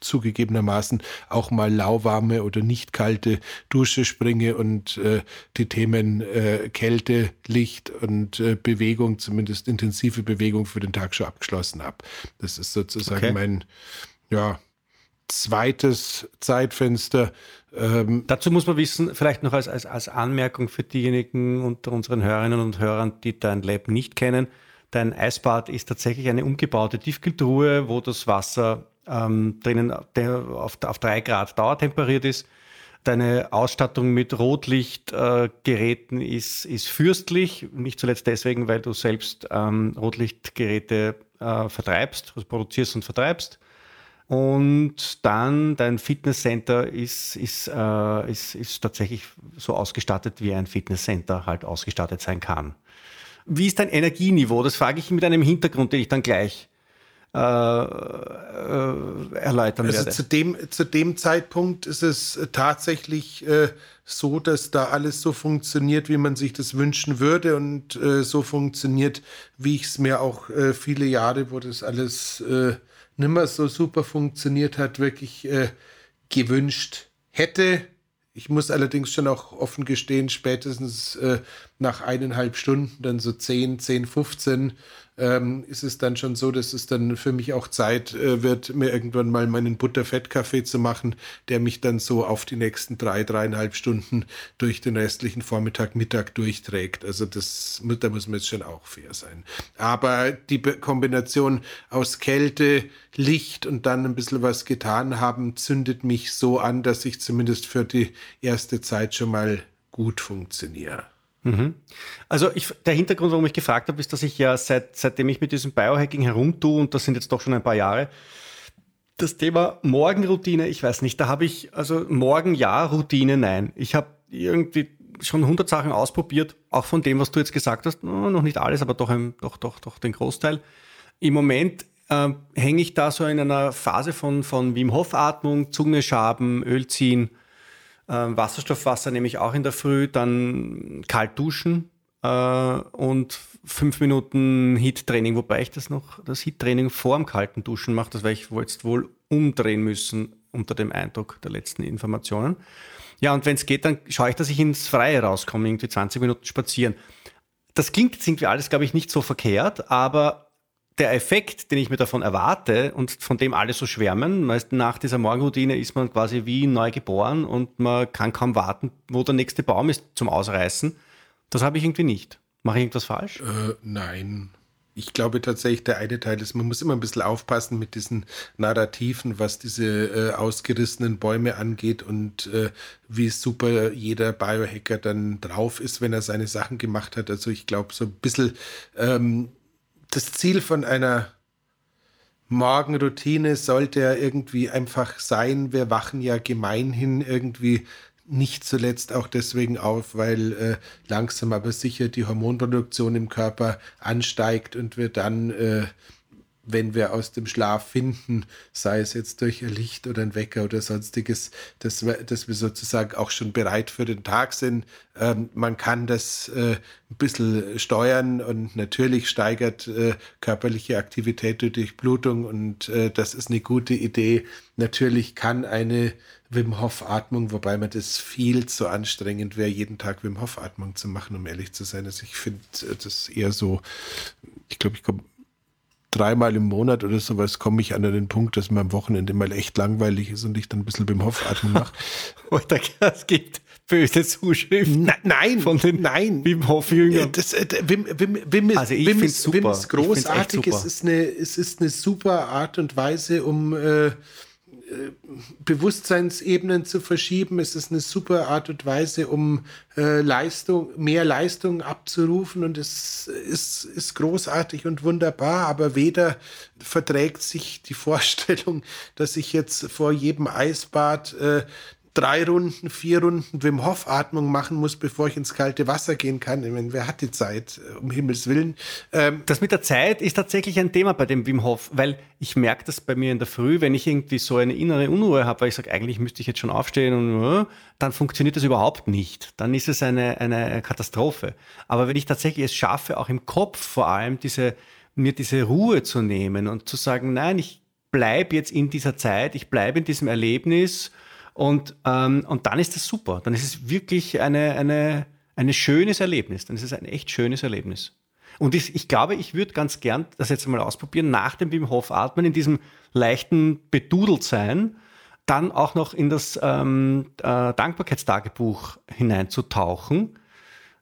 zugegebenermaßen 0.00 1.02
auch 1.28 1.50
mal 1.50 1.72
lauwarme 1.72 2.42
oder 2.42 2.62
nicht 2.62 2.92
kalte 2.92 3.40
Dusche 3.68 4.04
springe 4.04 4.56
und 4.56 4.98
äh, 4.98 5.22
die 5.56 5.68
Themen 5.68 6.20
äh, 6.20 6.68
Kälte, 6.72 7.30
Licht 7.46 7.90
und 7.90 8.40
äh, 8.40 8.56
Bewegung, 8.60 9.18
zumindest 9.18 9.68
intensive 9.68 10.22
Bewegung 10.22 10.66
für 10.66 10.80
den 10.80 10.92
Tag 10.92 11.14
schon 11.14 11.26
abgeschlossen 11.26 11.82
habe. 11.82 11.98
Das 12.38 12.58
ist 12.58 12.72
sozusagen 12.72 13.24
okay. 13.24 13.32
mein 13.32 13.64
ja, 14.30 14.58
zweites 15.28 16.28
Zeitfenster. 16.40 17.32
Ähm, 17.74 18.24
Dazu 18.26 18.50
muss 18.50 18.66
man 18.66 18.76
wissen, 18.76 19.14
vielleicht 19.14 19.42
noch 19.42 19.52
als, 19.52 19.68
als, 19.68 19.86
als 19.86 20.08
Anmerkung 20.08 20.68
für 20.68 20.82
diejenigen 20.82 21.62
unter 21.62 21.92
unseren 21.92 22.22
Hörerinnen 22.22 22.60
und 22.60 22.78
Hörern, 22.78 23.20
die 23.22 23.38
dein 23.38 23.62
Lab 23.62 23.88
nicht 23.88 24.16
kennen, 24.16 24.48
Dein 24.90 25.12
Eisbad 25.12 25.68
ist 25.68 25.88
tatsächlich 25.88 26.28
eine 26.28 26.44
umgebaute 26.44 26.98
Tiefkühltruhe, 26.98 27.88
wo 27.88 28.00
das 28.00 28.26
Wasser 28.26 28.86
ähm, 29.06 29.60
drinnen 29.62 29.92
auf, 29.92 30.78
auf 30.82 30.98
drei 30.98 31.20
Grad 31.20 31.58
dauertemperiert 31.58 32.24
ist. 32.24 32.46
Deine 33.04 33.52
Ausstattung 33.52 34.08
mit 34.10 34.36
Rotlichtgeräten 34.36 36.20
äh, 36.20 36.24
ist, 36.24 36.64
ist 36.64 36.88
fürstlich, 36.88 37.68
nicht 37.72 38.00
zuletzt 38.00 38.26
deswegen, 38.26 38.66
weil 38.66 38.80
du 38.80 38.92
selbst 38.92 39.46
ähm, 39.50 39.94
Rotlichtgeräte 39.96 41.14
äh, 41.38 41.68
vertreibst, 41.68 42.32
also 42.34 42.48
produzierst 42.48 42.96
und 42.96 43.04
vertreibst. 43.04 43.60
Und 44.28 45.24
dann 45.24 45.76
dein 45.76 45.98
Fitnesscenter 45.98 46.88
ist, 46.88 47.36
ist, 47.36 47.68
äh, 47.68 48.30
ist, 48.30 48.56
ist 48.56 48.80
tatsächlich 48.80 49.22
so 49.56 49.76
ausgestattet, 49.76 50.40
wie 50.40 50.52
ein 50.52 50.66
Fitnesscenter 50.66 51.46
halt 51.46 51.64
ausgestattet 51.64 52.20
sein 52.20 52.40
kann. 52.40 52.74
Wie 53.46 53.66
ist 53.66 53.78
dein 53.78 53.88
Energieniveau? 53.88 54.62
Das 54.62 54.76
frage 54.76 54.98
ich 54.98 55.10
mit 55.10 55.24
einem 55.24 55.42
Hintergrund, 55.42 55.92
den 55.92 56.00
ich 56.00 56.08
dann 56.08 56.22
gleich 56.22 56.68
äh, 57.34 57.38
äh, 57.38 59.34
erläutern 59.34 59.86
also 59.86 59.98
werde. 59.98 60.10
Zu 60.10 60.22
dem, 60.22 60.56
zu 60.70 60.84
dem 60.84 61.16
Zeitpunkt 61.18 61.86
ist 61.86 62.02
es 62.02 62.38
tatsächlich 62.52 63.46
äh, 63.46 63.68
so, 64.06 64.40
dass 64.40 64.70
da 64.70 64.86
alles 64.86 65.20
so 65.20 65.32
funktioniert, 65.32 66.08
wie 66.08 66.16
man 66.16 66.34
sich 66.36 66.54
das 66.54 66.78
wünschen 66.78 67.20
würde 67.20 67.56
und 67.56 67.94
äh, 67.96 68.22
so 68.22 68.40
funktioniert, 68.40 69.20
wie 69.58 69.76
ich 69.76 69.82
es 69.84 69.98
mir 69.98 70.20
auch 70.20 70.48
äh, 70.48 70.72
viele 70.72 71.04
Jahre, 71.04 71.50
wo 71.50 71.60
das 71.60 71.82
alles 71.82 72.40
äh, 72.40 72.76
nimmer 73.18 73.46
so 73.46 73.68
super 73.68 74.02
funktioniert 74.02 74.78
hat, 74.78 74.98
wirklich 74.98 75.46
äh, 75.46 75.68
gewünscht 76.30 77.08
hätte. 77.32 77.82
Ich 78.36 78.50
muss 78.50 78.70
allerdings 78.70 79.14
schon 79.14 79.28
auch 79.28 79.52
offen 79.52 79.86
gestehen, 79.86 80.28
spätestens 80.28 81.16
äh, 81.16 81.40
nach 81.78 82.02
eineinhalb 82.02 82.56
Stunden, 82.56 83.02
dann 83.02 83.18
so 83.18 83.32
10, 83.32 83.78
10, 83.78 84.04
15 84.04 84.74
ähm, 85.18 85.64
ist 85.66 85.82
es 85.82 85.98
dann 85.98 86.16
schon 86.16 86.36
so, 86.36 86.50
dass 86.50 86.72
es 86.72 86.86
dann 86.86 87.16
für 87.16 87.32
mich 87.32 87.52
auch 87.52 87.68
Zeit 87.68 88.14
äh, 88.14 88.42
wird, 88.42 88.74
mir 88.74 88.92
irgendwann 88.92 89.30
mal 89.30 89.46
meinen 89.46 89.76
Butterfettkaffee 89.76 90.64
zu 90.64 90.78
machen, 90.78 91.16
der 91.48 91.58
mich 91.60 91.80
dann 91.80 91.98
so 91.98 92.26
auf 92.26 92.44
die 92.44 92.56
nächsten 92.56 92.98
drei, 92.98 93.24
dreieinhalb 93.24 93.74
Stunden 93.74 94.26
durch 94.58 94.80
den 94.80 94.96
restlichen 94.96 95.42
Vormittag, 95.42 95.96
Mittag 95.96 96.34
durchträgt. 96.34 97.04
Also 97.04 97.24
das, 97.24 97.82
da 98.00 98.08
muss 98.10 98.26
man 98.26 98.38
jetzt 98.38 98.48
schon 98.48 98.62
auch 98.62 98.86
fair 98.86 99.14
sein. 99.14 99.44
Aber 99.78 100.32
die 100.32 100.60
Kombination 100.60 101.62
aus 101.88 102.18
Kälte, 102.18 102.84
Licht 103.14 103.64
und 103.64 103.86
dann 103.86 104.04
ein 104.04 104.14
bisschen 104.14 104.42
was 104.42 104.66
getan 104.66 105.20
haben, 105.20 105.56
zündet 105.56 106.04
mich 106.04 106.32
so 106.34 106.58
an, 106.58 106.82
dass 106.82 107.04
ich 107.06 107.20
zumindest 107.20 107.66
für 107.66 107.84
die 107.84 108.12
erste 108.42 108.82
Zeit 108.82 109.14
schon 109.14 109.30
mal 109.30 109.62
gut 109.90 110.20
funktioniere. 110.20 111.04
Mhm. 111.46 111.74
Also 112.28 112.50
ich, 112.54 112.72
der 112.84 112.94
Hintergrund, 112.94 113.30
warum 113.30 113.46
ich 113.46 113.52
gefragt 113.52 113.88
habe, 113.88 114.00
ist, 114.00 114.12
dass 114.12 114.22
ich 114.22 114.36
ja 114.38 114.56
seit, 114.56 114.96
seitdem 114.96 115.28
ich 115.28 115.40
mit 115.40 115.52
diesem 115.52 115.72
Biohacking 115.72 116.22
herumtue, 116.22 116.80
und 116.80 116.94
das 116.94 117.04
sind 117.04 117.14
jetzt 117.14 117.30
doch 117.30 117.40
schon 117.40 117.54
ein 117.54 117.62
paar 117.62 117.74
Jahre, 117.74 118.08
das 119.16 119.36
Thema 119.36 119.78
Morgenroutine, 119.82 120.68
ich 120.68 120.82
weiß 120.82 121.02
nicht, 121.02 121.20
da 121.20 121.28
habe 121.28 121.44
ich, 121.44 121.72
also 121.72 122.04
Morgen 122.08 122.54
ja, 122.54 122.84
Routine 122.84 123.36
nein. 123.36 123.72
Ich 123.76 123.94
habe 123.94 124.08
irgendwie 124.28 124.90
schon 125.20 125.42
100 125.42 125.68
Sachen 125.68 125.92
ausprobiert, 125.92 126.56
auch 126.70 126.84
von 126.84 127.00
dem, 127.00 127.18
was 127.18 127.30
du 127.30 127.38
jetzt 127.38 127.52
gesagt 127.52 127.86
hast, 127.86 128.02
noch 128.02 128.42
nicht 128.42 128.58
alles, 128.58 128.82
aber 128.82 128.94
doch, 128.94 129.14
doch, 129.40 129.56
doch, 129.56 129.78
doch 129.78 129.98
den 129.98 130.12
Großteil. 130.12 130.60
Im 131.20 131.32
Moment 131.32 131.86
äh, 132.08 132.30
hänge 132.54 132.82
ich 132.82 132.94
da 132.94 133.10
so 133.10 133.24
in 133.24 133.40
einer 133.40 133.72
Phase 133.72 134.12
von, 134.12 134.42
von 134.42 134.74
Wim 134.74 134.92
Hof 134.92 135.14
Atmung, 135.14 135.72
Zunge 135.72 136.02
schaben, 136.02 136.62
Öl 136.64 136.86
ziehen, 136.86 137.30
Wasserstoffwasser 138.08 139.10
nehme 139.10 139.26
ich 139.26 139.38
auch 139.38 139.54
in 139.54 139.62
der 139.62 139.72
Früh, 139.72 140.08
dann 140.08 141.04
kalt 141.08 141.38
duschen 141.38 141.90
äh, 142.22 142.28
und 142.28 143.38
fünf 143.64 144.00
Minuten 144.00 144.76
Heat-Training, 144.76 145.36
wobei 145.36 145.62
ich 145.62 145.70
das 145.70 145.90
noch, 145.90 146.22
das 146.24 146.44
Heat-Training 146.44 146.90
vor 146.90 147.16
dem 147.16 147.26
kalten 147.26 147.64
Duschen 147.64 147.94
mache, 147.94 148.10
das 148.10 148.22
werde 148.22 148.34
ich 148.34 148.50
jetzt 148.50 148.84
wohl 148.84 149.10
umdrehen 149.28 149.82
müssen 149.82 150.36
unter 150.52 150.74
dem 150.74 150.92
Eindruck 150.92 151.40
der 151.42 151.50
letzten 151.50 151.82
Informationen. 151.82 152.56
Ja, 153.20 153.34
und 153.34 153.46
wenn 153.46 153.56
es 153.56 153.66
geht, 153.66 153.84
dann 153.84 153.98
schaue 154.08 154.30
ich, 154.30 154.36
dass 154.36 154.50
ich 154.50 154.60
ins 154.60 154.88
Freie 154.88 155.22
rauskomme, 155.22 155.68
irgendwie 155.68 155.88
20 155.88 156.20
Minuten 156.20 156.44
spazieren. 156.44 156.94
Das 157.74 157.92
klingt 157.92 158.26
irgendwie 158.26 158.46
alles, 158.46 158.70
glaube 158.70 158.84
ich, 158.84 158.94
nicht 158.94 159.10
so 159.10 159.20
verkehrt, 159.20 159.90
aber 159.90 160.45
der 160.98 161.12
Effekt, 161.12 161.70
den 161.70 161.78
ich 161.78 161.90
mir 161.90 161.96
davon 161.96 162.22
erwarte 162.22 162.94
und 162.94 163.10
von 163.10 163.36
dem 163.36 163.52
alle 163.52 163.74
so 163.74 163.86
schwärmen, 163.86 164.44
meist 164.44 164.72
nach 164.72 164.98
dieser 164.98 165.18
Morgenroutine 165.18 165.76
ist 165.76 165.94
man 165.94 166.10
quasi 166.10 166.46
wie 166.46 166.66
neu 166.66 166.90
geboren 166.90 167.44
und 167.44 167.78
man 167.78 168.10
kann 168.12 168.32
kaum 168.32 168.54
warten, 168.54 168.90
wo 169.08 169.22
der 169.22 169.34
nächste 169.34 169.62
Baum 169.62 169.90
ist 169.90 170.04
zum 170.14 170.28
Ausreißen. 170.28 170.96
Das 171.50 171.62
habe 171.62 171.78
ich 171.78 171.84
irgendwie 171.84 172.04
nicht. 172.04 172.40
Mache 172.62 172.78
ich 172.78 172.84
irgendwas 172.84 173.04
falsch? 173.04 173.40
Äh, 173.40 173.74
nein. 173.82 174.50
Ich 174.98 175.12
glaube 175.12 175.42
tatsächlich, 175.42 175.84
der 175.84 175.98
eine 175.98 176.18
Teil 176.18 176.40
ist, 176.40 176.54
man 176.54 176.66
muss 176.66 176.80
immer 176.80 176.94
ein 176.94 177.00
bisschen 177.00 177.20
aufpassen 177.20 177.78
mit 177.78 177.94
diesen 177.94 178.24
Narrativen, 178.56 179.38
was 179.38 179.58
diese 179.58 180.06
äh, 180.06 180.32
ausgerissenen 180.32 181.18
Bäume 181.18 181.56
angeht 181.56 182.02
und 182.02 182.46
äh, 182.46 182.70
wie 183.06 183.28
super 183.28 183.92
jeder 183.92 184.32
Biohacker 184.32 184.96
dann 184.96 185.42
drauf 185.42 185.80
ist, 185.80 186.00
wenn 186.00 186.14
er 186.14 186.22
seine 186.22 186.46
Sachen 186.46 186.78
gemacht 186.78 187.18
hat. 187.18 187.28
Also 187.28 187.50
ich 187.50 187.66
glaube, 187.66 187.92
so 187.92 188.06
ein 188.06 188.12
bisschen 188.12 188.56
ähm, 188.96 189.50
das 190.16 190.32
Ziel 190.32 190.62
von 190.62 190.82
einer 190.82 191.28
Morgenroutine 192.48 193.54
sollte 193.54 194.00
ja 194.00 194.14
irgendwie 194.14 194.70
einfach 194.70 195.18
sein, 195.18 195.74
wir 195.74 195.90
wachen 195.90 196.22
ja 196.22 196.38
gemeinhin 196.38 197.20
irgendwie 197.20 197.86
nicht 198.24 198.64
zuletzt 198.64 199.12
auch 199.12 199.26
deswegen 199.26 199.76
auf, 199.76 200.14
weil 200.14 200.52
äh, 200.52 200.76
langsam 201.06 201.52
aber 201.52 201.70
sicher 201.70 202.08
die 202.08 202.24
Hormonproduktion 202.24 203.14
im 203.14 203.28
Körper 203.28 203.78
ansteigt 203.98 204.74
und 204.74 204.96
wir 204.96 205.10
dann 205.10 205.50
äh, 205.50 205.84
wenn 206.66 206.94
wir 206.94 207.12
aus 207.12 207.32
dem 207.32 207.46
Schlaf 207.46 207.86
finden, 207.88 208.44
sei 208.72 209.00
es 209.00 209.14
jetzt 209.14 209.40
durch 209.40 209.62
ein 209.62 209.68
Licht 209.68 210.06
oder 210.06 210.22
ein 210.22 210.34
Wecker 210.34 210.64
oder 210.64 210.82
sonstiges, 210.82 211.52
dass 211.78 212.04
wir, 212.04 212.14
dass 212.24 212.48
wir 212.48 212.54
sozusagen 212.54 213.14
auch 213.16 213.30
schon 213.30 213.52
bereit 213.52 213.90
für 213.90 214.04
den 214.04 214.24
Tag 214.24 214.52
sind. 214.52 214.84
Ähm, 215.18 215.48
man 215.54 215.76
kann 215.76 216.06
das 216.06 216.48
äh, 216.48 216.76
ein 217.10 217.16
bisschen 217.16 217.78
steuern 217.78 218.40
und 218.40 218.74
natürlich 218.74 219.28
steigert 219.28 219.86
äh, 219.86 220.14
körperliche 220.40 220.98
Aktivität 220.98 221.62
durch 221.62 221.72
Durchblutung 221.72 222.44
und 222.44 222.88
äh, 222.88 223.10
das 223.10 223.34
ist 223.34 223.48
eine 223.48 223.60
gute 223.60 223.94
Idee. 223.94 224.44
Natürlich 224.76 225.36
kann 225.36 225.64
eine 225.64 226.12
Wim 226.50 226.80
Hof 226.80 227.08
Atmung, 227.08 227.52
wobei 227.52 227.78
man 227.78 227.90
das 227.90 228.18
viel 228.18 228.66
zu 228.66 228.88
anstrengend 228.88 229.56
wäre, 229.56 229.68
jeden 229.68 229.98
Tag 229.98 230.24
Wim 230.24 230.40
Hof 230.40 230.58
Atmung 230.58 230.96
zu 230.96 231.08
machen, 231.08 231.36
um 231.36 231.46
ehrlich 231.46 231.72
zu 231.72 231.84
sein. 231.84 232.06
Also 232.06 232.24
ich 232.24 232.36
finde 232.36 232.60
äh, 232.82 232.96
das 233.02 233.28
eher 233.28 233.52
so, 233.52 233.80
ich 234.68 234.78
glaube, 234.78 234.96
ich 234.96 235.02
komme 235.04 235.22
dreimal 236.16 236.56
im 236.56 236.64
Monat 236.64 237.04
oder 237.04 237.20
sowas 237.20 237.58
komme 237.58 237.80
ich 237.80 237.94
an 237.94 238.02
den 238.02 238.28
Punkt, 238.28 238.56
dass 238.56 238.70
mir 238.70 238.80
am 238.80 238.92
Wochenende 238.92 239.34
mal 239.34 239.52
echt 239.52 239.78
langweilig 239.78 240.30
ist 240.30 240.44
und 240.44 240.56
ich 240.58 240.68
dann 240.68 240.80
ein 240.80 240.84
bisschen 240.84 241.06
beim 241.06 241.24
Hoffatmen 241.24 241.72
mache. 241.72 241.92
Oder 242.50 242.80
es 243.00 243.26
gibt 243.26 243.60
böse 243.88 244.24
Zuschriften. 244.24 245.04
Na, 245.04 245.14
nein, 245.22 245.60
von 245.60 245.78
den 245.78 246.02
nein. 246.02 246.44
Wim 246.44 246.66
Hof 246.68 246.90
Jüngern. 246.90 247.30
Das, 247.32 247.52
äh, 247.52 247.66
Wim, 247.86 248.06
Wim, 248.18 248.38
Wim, 248.50 248.70
ist, 248.70 248.76
also 248.76 248.94
ich 248.94 249.06
Wim, 249.06 249.22
ist, 249.22 249.42
super. 249.42 249.58
Wim 249.58 249.70
ist 249.70 249.88
großartig. 249.88 250.66
Es 250.66 250.84
ist, 250.84 251.02
eine, 251.02 251.22
es 251.22 251.58
ist 251.58 251.80
eine 251.80 251.90
super 251.90 252.48
Art 252.48 252.78
und 252.78 252.96
Weise, 252.96 253.44
um 253.44 253.74
äh, 253.74 254.10
Bewusstseinsebenen 255.64 256.84
zu 256.84 257.00
verschieben. 257.00 257.58
Es 257.58 257.74
ist 257.74 257.90
eine 257.90 258.00
super 258.00 258.48
Art 258.48 258.68
und 258.68 258.86
Weise, 258.86 259.26
um 259.26 259.64
äh, 259.96 260.20
Leistung, 260.20 260.90
mehr 260.96 261.24
Leistung 261.24 261.82
abzurufen 261.82 262.62
und 262.62 262.78
es 262.78 263.26
ist, 263.26 263.84
ist 263.84 264.14
großartig 264.14 264.86
und 264.86 265.02
wunderbar, 265.02 265.66
aber 265.66 265.96
weder 265.96 266.36
verträgt 266.78 267.42
sich 267.42 267.82
die 267.82 267.94
Vorstellung, 268.06 268.82
dass 269.16 269.36
ich 269.36 269.52
jetzt 269.52 269.90
vor 269.90 270.12
jedem 270.12 270.46
Eisbad 270.46 271.34
äh, 271.34 271.64
drei 272.16 272.44
Runden, 272.44 272.88
vier 272.90 273.20
Runden 273.20 273.62
Wim 273.62 273.84
Hof 273.84 274.08
Atmung 274.08 274.50
machen 274.50 274.76
muss, 274.76 274.96
bevor 274.96 275.28
ich 275.28 275.36
ins 275.36 275.54
kalte 275.54 275.86
Wasser 275.86 276.16
gehen 276.16 276.40
kann. 276.40 276.64
Ich 276.64 276.72
meine, 276.72 276.92
wer 276.92 277.06
hat 277.06 277.20
die 277.20 277.30
Zeit, 277.30 277.78
äh, 277.78 277.98
um 277.98 278.10
Himmels 278.10 278.46
Willen? 278.46 278.74
Ähm 279.12 279.42
das 279.46 279.60
mit 279.60 279.72
der 279.72 279.82
Zeit 279.82 280.22
ist 280.22 280.34
tatsächlich 280.34 280.78
ein 280.78 280.92
Thema 280.92 281.12
bei 281.12 281.26
dem 281.26 281.46
Wim 281.46 281.62
Hof, 281.62 281.90
weil 281.92 282.18
ich 282.38 282.56
merke 282.56 282.84
das 282.84 283.00
bei 283.00 283.14
mir 283.14 283.32
in 283.32 283.38
der 283.38 283.46
Früh, 283.46 283.80
wenn 283.80 283.94
ich 283.94 284.06
irgendwie 284.06 284.38
so 284.38 284.56
eine 284.56 284.74
innere 284.74 285.10
Unruhe 285.10 285.44
habe, 285.44 285.60
weil 285.60 285.68
ich 285.68 285.74
sage, 285.74 285.90
eigentlich 285.90 286.18
müsste 286.18 286.40
ich 286.40 286.46
jetzt 286.46 286.58
schon 286.58 286.70
aufstehen 286.70 287.14
und 287.14 287.62
äh, 287.62 287.64
dann 287.98 288.12
funktioniert 288.12 288.56
das 288.56 288.64
überhaupt 288.64 289.08
nicht. 289.08 289.50
Dann 289.58 289.74
ist 289.74 289.88
es 289.88 290.02
eine, 290.02 290.40
eine 290.40 290.82
Katastrophe. 290.82 291.54
Aber 291.88 292.08
wenn 292.08 292.16
ich 292.16 292.24
tatsächlich 292.24 292.64
es 292.64 292.74
schaffe, 292.74 293.18
auch 293.18 293.28
im 293.28 293.44
Kopf 293.46 293.78
vor 293.78 294.08
allem 294.08 294.40
diese, 294.40 294.74
mir 295.14 295.32
diese 295.32 295.62
Ruhe 295.64 296.02
zu 296.02 296.22
nehmen 296.22 296.66
und 296.66 296.88
zu 296.88 296.96
sagen, 296.96 297.32
nein, 297.32 297.58
ich 297.58 297.82
bleibe 298.10 298.56
jetzt 298.56 298.70
in 298.70 298.88
dieser 298.88 299.16
Zeit, 299.16 299.54
ich 299.54 299.68
bleibe 299.68 299.98
in 299.98 300.04
diesem 300.04 300.28
Erlebnis 300.28 301.10
und, 301.56 301.96
ähm, 302.04 302.44
und 302.46 302.66
dann 302.66 302.78
ist 302.78 302.96
das 302.96 303.06
super. 303.06 303.40
Dann 303.42 303.54
ist 303.54 303.64
es 303.64 303.88
wirklich 303.88 304.42
eine, 304.42 304.72
eine, 304.72 305.26
ein 305.54 305.72
schönes 305.72 306.20
Erlebnis. 306.20 306.66
Dann 306.66 306.76
ist 306.76 306.82
es 306.82 306.92
ein 306.92 307.06
echt 307.06 307.30
schönes 307.30 307.62
Erlebnis. 307.62 308.12
Und 308.58 308.74
ich, 308.74 308.94
ich 308.94 309.08
glaube, 309.08 309.36
ich 309.36 309.54
würde 309.54 309.72
ganz 309.72 310.00
gern 310.00 310.26
das 310.36 310.50
jetzt 310.50 310.66
mal 310.66 310.80
ausprobieren, 310.80 311.30
nach 311.30 311.54
dem 311.54 311.72
Wim 311.72 311.88
Hof 311.88 312.10
atmen, 312.10 312.44
in 312.44 312.52
diesem 312.52 312.78
leichten 313.14 313.80
Bedudeltsein, 313.90 314.96
dann 315.46 315.72
auch 315.72 315.94
noch 315.94 316.12
in 316.12 316.28
das 316.28 316.60
ähm, 316.62 317.30
äh, 317.38 317.72
Dankbarkeitstagebuch 317.72 318.98
hineinzutauchen. 319.10 320.38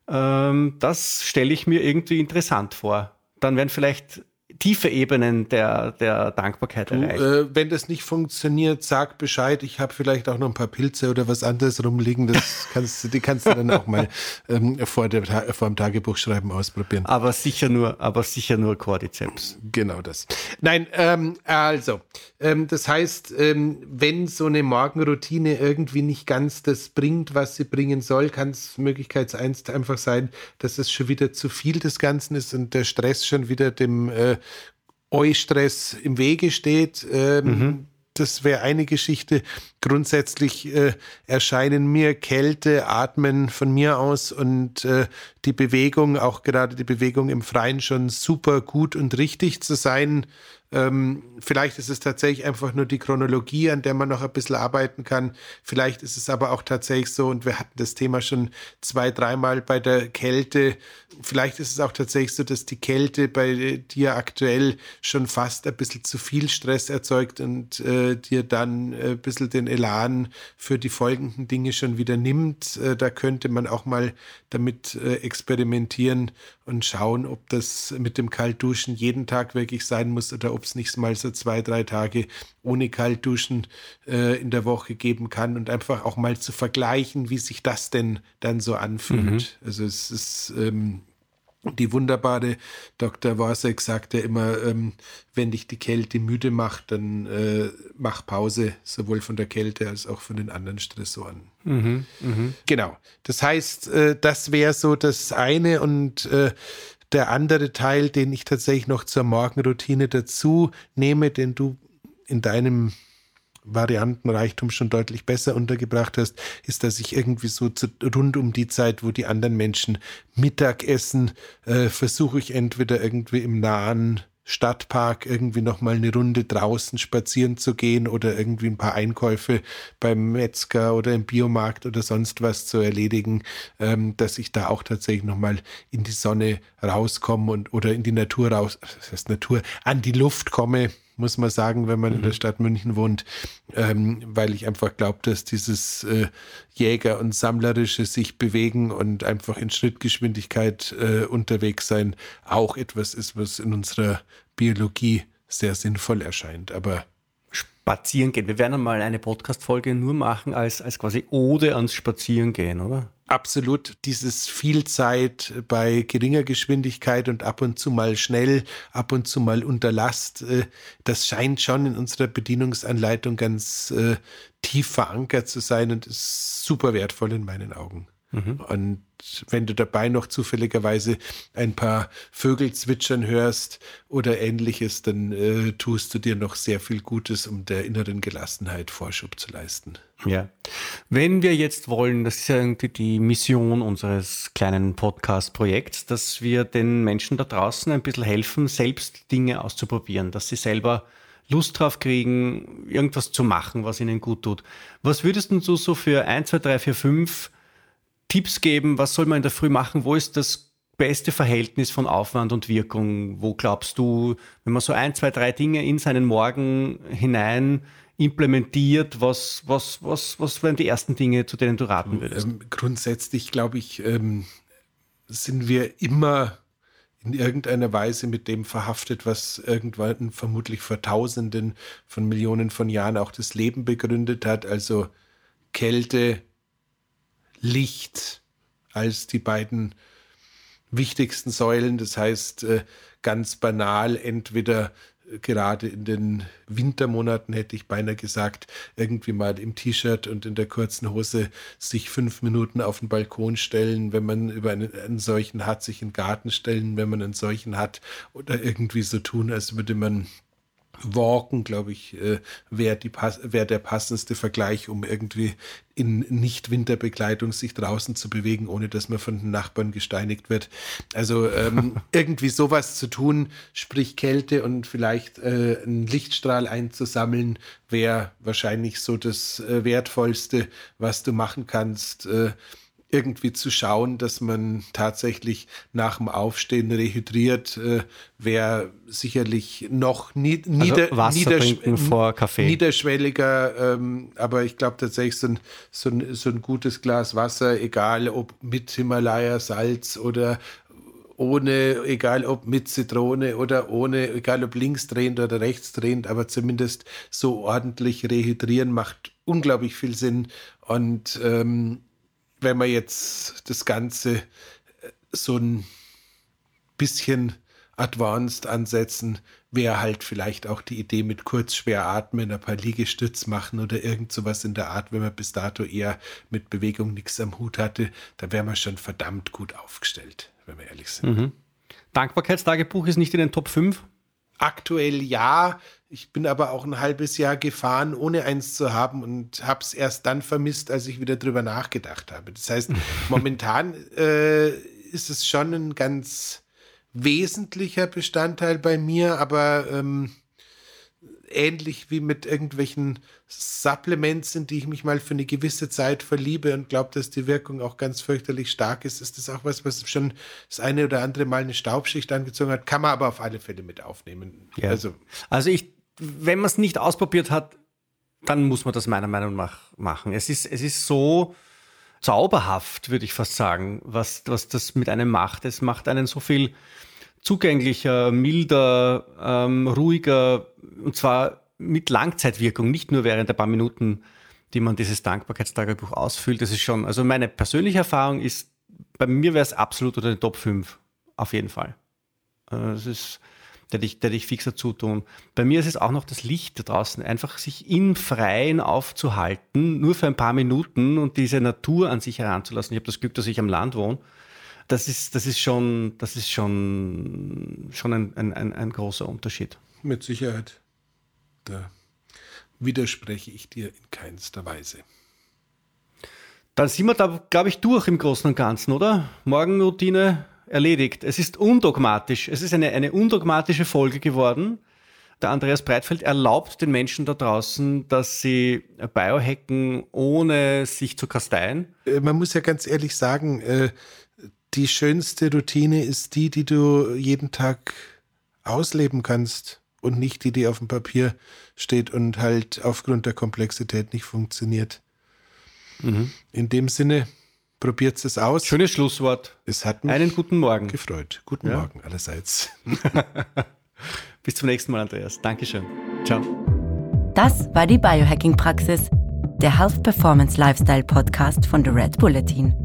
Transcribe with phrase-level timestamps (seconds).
[0.07, 3.11] Ähm, das stelle ich mir irgendwie interessant vor.
[3.41, 4.23] Dann werden vielleicht
[4.59, 7.21] tiefe Ebenen der, der Dankbarkeit du, erreicht.
[7.21, 9.63] Äh, wenn das nicht funktioniert, sag Bescheid.
[9.63, 12.27] Ich habe vielleicht auch noch ein paar Pilze oder was anderes rumliegen.
[12.27, 14.07] Das kannst, die kannst du dann auch mal
[14.49, 17.05] ähm, vor, der, vor dem Tagebuchschreiben ausprobieren.
[17.05, 19.57] Aber sicher nur, aber sicher nur Cordyceps.
[19.71, 20.27] Genau das.
[20.61, 22.01] Nein, ähm, also,
[22.39, 27.65] ähm, das heißt, ähm, wenn so eine Morgenroutine irgendwie nicht ganz das bringt, was sie
[27.65, 32.35] bringen soll, kann es möglichkeits einfach sein, dass es schon wieder zu viel des Ganzen
[32.35, 34.37] ist und der Stress schon wieder dem äh,
[35.11, 37.05] Eustress im Wege steht.
[37.11, 37.87] Ähm, mhm.
[38.13, 39.41] Das wäre eine Geschichte.
[39.81, 40.93] Grundsätzlich äh,
[41.27, 45.07] erscheinen mir Kälte, Atmen von mir aus und äh,
[45.45, 50.25] die Bewegung, auch gerade die Bewegung im Freien schon super gut und richtig zu sein.
[50.71, 54.55] Ähm, vielleicht ist es tatsächlich einfach nur die Chronologie, an der man noch ein bisschen
[54.55, 55.35] arbeiten kann.
[55.63, 58.49] Vielleicht ist es aber auch tatsächlich so, und wir hatten das Thema schon
[58.81, 60.75] zwei, dreimal bei der Kälte.
[61.21, 65.75] Vielleicht ist es auch tatsächlich so, dass die Kälte bei dir aktuell schon fast ein
[65.75, 70.89] bisschen zu viel Stress erzeugt und äh, dir dann ein bisschen den Elan für die
[70.89, 72.77] folgenden Dinge schon wieder nimmt.
[72.77, 74.13] Äh, da könnte man auch mal
[74.49, 76.31] damit äh, experimentieren
[76.65, 80.75] und schauen, ob das mit dem Kaltduschen jeden Tag wirklich sein muss oder ob es
[80.75, 82.27] nicht mal so zwei, drei Tage
[82.63, 83.67] ohne Kaltduschen
[84.07, 87.89] äh, in der Woche geben kann und einfach auch mal zu vergleichen, wie sich das
[87.89, 89.57] denn dann so anfühlt.
[89.59, 89.67] Mhm.
[89.67, 91.01] Also es ist ähm,
[91.73, 92.57] die wunderbare
[92.97, 93.37] Dr.
[93.37, 94.93] Worsek sagt ja immer, ähm,
[95.33, 100.07] wenn dich die Kälte müde macht, dann äh, mach Pause, sowohl von der Kälte als
[100.07, 101.41] auch von den anderen Stressoren.
[101.63, 102.53] Mhm, mh.
[102.65, 102.97] Genau.
[103.23, 106.51] Das heißt, äh, das wäre so das eine und äh,
[107.11, 111.77] der andere Teil, den ich tatsächlich noch zur Morgenroutine dazu nehme, den du
[112.27, 112.91] in deinem
[113.65, 118.67] Variantenreichtum schon deutlich besser untergebracht hast, ist, dass ich irgendwie so zu, rund um die
[118.67, 119.97] Zeit, wo die anderen Menschen
[120.35, 121.31] Mittag essen,
[121.65, 127.57] äh, versuche ich entweder irgendwie im nahen Stadtpark irgendwie noch mal eine Runde draußen spazieren
[127.57, 129.61] zu gehen oder irgendwie ein paar Einkäufe
[129.99, 133.41] beim Metzger oder im Biomarkt oder sonst was zu erledigen,
[133.79, 135.57] ähm, dass ich da auch tatsächlich noch mal
[135.89, 140.11] in die Sonne rauskomme und oder in die Natur raus, das heißt Natur, an die
[140.11, 142.15] Luft komme, muss man sagen, wenn man mhm.
[142.17, 142.35] in der mhm.
[142.35, 143.25] Stadt München wohnt,
[143.73, 146.27] ähm, weil ich einfach glaube, dass dieses äh,
[146.73, 153.37] Jäger- und Sammlerische sich bewegen und einfach in Schrittgeschwindigkeit äh, unterwegs sein auch etwas ist,
[153.37, 154.21] was in unserer
[154.55, 156.71] Biologie sehr sinnvoll erscheint.
[156.71, 157.05] Aber
[157.85, 158.47] Spazieren gehen.
[158.47, 163.11] Wir werden mal eine Podcast-Folge nur machen als, als quasi Ode ans Spazierengehen, oder?
[163.27, 169.39] Absolut dieses Vielzeit bei geringer Geschwindigkeit und ab und zu mal schnell, ab und zu
[169.39, 170.65] mal unter Last, äh,
[171.03, 174.17] das scheint schon in unserer Bedienungsanleitung ganz äh,
[174.61, 178.07] tief verankert zu sein und ist super wertvoll in meinen Augen.
[178.31, 178.59] Mhm.
[178.67, 179.04] Und
[179.49, 181.17] wenn du dabei noch zufälligerweise
[181.53, 187.01] ein paar Vögel zwitschern hörst oder ähnliches, dann äh, tust du dir noch sehr viel
[187.01, 189.93] Gutes, um der inneren Gelassenheit Vorschub zu leisten.
[190.25, 190.49] Ja.
[191.09, 196.63] Wenn wir jetzt wollen, das ist ja irgendwie die Mission unseres kleinen Podcast-Projekts, dass wir
[196.63, 201.05] den Menschen da draußen ein bisschen helfen, selbst Dinge auszuprobieren, dass sie selber
[201.47, 204.63] Lust drauf kriegen, irgendwas zu machen, was ihnen gut tut.
[205.03, 207.51] Was würdest du so für 1, 2, 3, 4, 5
[208.27, 210.03] Tipps geben, was soll man in der Früh machen?
[210.03, 213.41] Wo ist das beste Verhältnis von Aufwand und Wirkung?
[213.41, 217.81] Wo glaubst du, wenn man so ein, zwei, drei Dinge in seinen Morgen hinein
[218.17, 222.47] implementiert, was, was, was, was wären die ersten Dinge, zu denen du raten würdest?
[222.47, 224.45] Ähm, grundsätzlich glaube ich, ähm,
[225.27, 226.59] sind wir immer
[227.25, 231.73] in irgendeiner Weise mit dem verhaftet, was irgendwann vermutlich vor Tausenden
[232.05, 234.65] von Millionen von Jahren auch das Leben begründet hat.
[234.65, 235.07] Also
[235.73, 236.41] Kälte,
[237.61, 238.41] Licht
[238.93, 239.95] als die beiden
[240.91, 241.97] wichtigsten Säulen.
[241.97, 242.83] Das heißt, äh,
[243.21, 244.91] ganz banal, entweder
[245.41, 250.67] gerade in den Wintermonaten hätte ich beinahe gesagt, irgendwie mal im T-Shirt und in der
[250.67, 255.65] kurzen Hose sich fünf Minuten auf den Balkon stellen, wenn man über einen, einen solchen
[255.65, 258.01] hat, sich in den Garten stellen, wenn man einen solchen hat,
[258.33, 260.27] oder irgendwie so tun, als würde man
[261.03, 262.97] Walken, glaube ich, äh, wäre
[263.43, 265.55] wär der passendste Vergleich, um irgendwie
[265.95, 270.69] in Nicht-Winterbekleidung sich draußen zu bewegen, ohne dass man von den Nachbarn gesteinigt wird.
[271.13, 277.57] Also ähm, irgendwie sowas zu tun, sprich Kälte und vielleicht äh, einen Lichtstrahl einzusammeln,
[277.89, 282.25] wäre wahrscheinlich so das äh, Wertvollste, was du machen kannst.
[282.25, 282.51] Äh,
[283.15, 288.03] irgendwie zu schauen, dass man tatsächlich nach dem Aufstehen rehydriert, äh,
[288.37, 291.75] wäre sicherlich noch nie, also nieder, Wasser niedersch
[292.07, 292.65] vor Kaffee.
[292.65, 295.59] niederschwelliger, ähm, aber ich glaube tatsächlich so ein,
[295.91, 300.59] so, ein, so ein gutes Glas Wasser, egal ob mit Himalaya-Salz oder
[301.37, 307.59] ohne, egal ob mit Zitrone oder ohne, egal ob linksdrehend oder rechtsdrehend, aber zumindest so
[307.59, 310.47] ordentlich rehydrieren macht unglaublich viel Sinn
[310.81, 312.01] und ähm,
[312.65, 314.41] wenn wir jetzt das Ganze äh,
[315.31, 315.85] so ein
[316.97, 317.53] bisschen
[317.95, 319.39] advanced ansetzen,
[319.71, 324.03] wäre halt vielleicht auch die Idee mit kurz schwer atmen, ein paar Liegestütz machen oder
[324.03, 327.77] irgend sowas in der Art, wenn man bis dato eher mit Bewegung nichts am Hut
[327.77, 331.37] hatte, da wäre man schon verdammt gut aufgestellt, wenn wir ehrlich sind.
[331.37, 331.51] Mhm.
[332.13, 334.03] Dankbarkeitstagebuch ist nicht in den Top 5?
[334.57, 335.79] Aktuell ja.
[336.07, 339.93] Ich bin aber auch ein halbes Jahr gefahren, ohne eins zu haben und habe es
[339.93, 342.51] erst dann vermisst, als ich wieder drüber nachgedacht habe.
[342.53, 342.91] Das heißt,
[343.29, 346.63] momentan äh, ist es schon ein ganz
[347.13, 350.31] wesentlicher Bestandteil bei mir, aber ähm,
[351.55, 356.73] ähnlich wie mit irgendwelchen Supplements, in die ich mich mal für eine gewisse Zeit verliebe
[356.73, 360.07] und glaube, dass die Wirkung auch ganz fürchterlich stark ist, ist das auch was, was
[360.09, 360.33] schon
[360.69, 363.83] das eine oder andere Mal eine Staubschicht angezogen hat, kann man aber auf alle Fälle
[363.83, 364.69] mit aufnehmen.
[364.75, 364.89] Ja.
[364.89, 365.15] Also,
[365.49, 367.77] also ich, wenn man es nicht ausprobiert hat,
[368.43, 370.33] dann muss man das meiner Meinung nach machen.
[370.33, 371.55] Es ist, es ist so
[372.21, 375.65] zauberhaft, würde ich fast sagen, was, was das mit einem macht.
[375.65, 376.73] Es macht einen so viel
[377.45, 380.65] zugänglicher, milder, ähm, ruhiger
[381.03, 384.23] und zwar mit Langzeitwirkung, nicht nur während der paar Minuten,
[384.73, 386.61] die man dieses Dankbarkeitstagebuch ausfüllt.
[386.61, 388.71] Das ist schon, also meine persönliche Erfahrung ist,
[389.17, 390.97] bei mir wäre es absolut unter den Top 5,
[391.37, 391.95] auf jeden Fall.
[392.71, 393.39] Äh, das ist,
[393.91, 395.23] der dich, der dich fix dazu tun.
[395.53, 399.99] Bei mir ist es auch noch das Licht da draußen, einfach sich im Freien aufzuhalten,
[399.99, 402.95] nur für ein paar Minuten und diese Natur an sich heranzulassen.
[402.95, 404.17] Ich habe das Glück, dass ich am Land wohne
[404.87, 409.77] das ist, das ist schon, das ist schon, schon ein, ein, ein großer Unterschied.
[410.03, 410.79] Mit Sicherheit.
[411.63, 411.89] Da
[412.79, 414.99] widerspreche ich dir in keinster Weise.
[416.75, 419.29] Dann sind wir da, glaube ich, durch im Großen und Ganzen, oder?
[419.45, 421.23] Morgenroutine erledigt.
[421.23, 422.49] Es ist undogmatisch.
[422.49, 424.79] Es ist eine, eine undogmatische Folge geworden.
[425.41, 431.93] Der Andreas Breitfeld erlaubt den Menschen da draußen, dass sie biohacken, ohne sich zu kasteien.
[432.05, 433.89] Äh, man muss ja ganz ehrlich sagen, äh,
[434.75, 437.93] die schönste Routine ist die, die du jeden Tag
[438.63, 441.35] ausleben kannst und nicht die, die auf dem Papier
[441.75, 445.01] steht und halt aufgrund der Komplexität nicht funktioniert.
[446.01, 446.31] Mhm.
[446.51, 447.27] In dem Sinne,
[447.79, 448.65] probiert es aus.
[448.65, 449.55] Schönes Schlusswort.
[449.65, 451.41] Es hat mich einen guten Morgen gefreut.
[451.45, 451.77] Guten ja.
[451.77, 452.69] Morgen allerseits.
[454.43, 455.39] Bis zum nächsten Mal, Andreas.
[455.41, 455.85] Dankeschön.
[456.25, 456.41] Ciao.
[457.33, 459.09] Das war die Biohacking-Praxis,
[459.57, 462.84] der Health Performance Lifestyle Podcast von The Red Bulletin.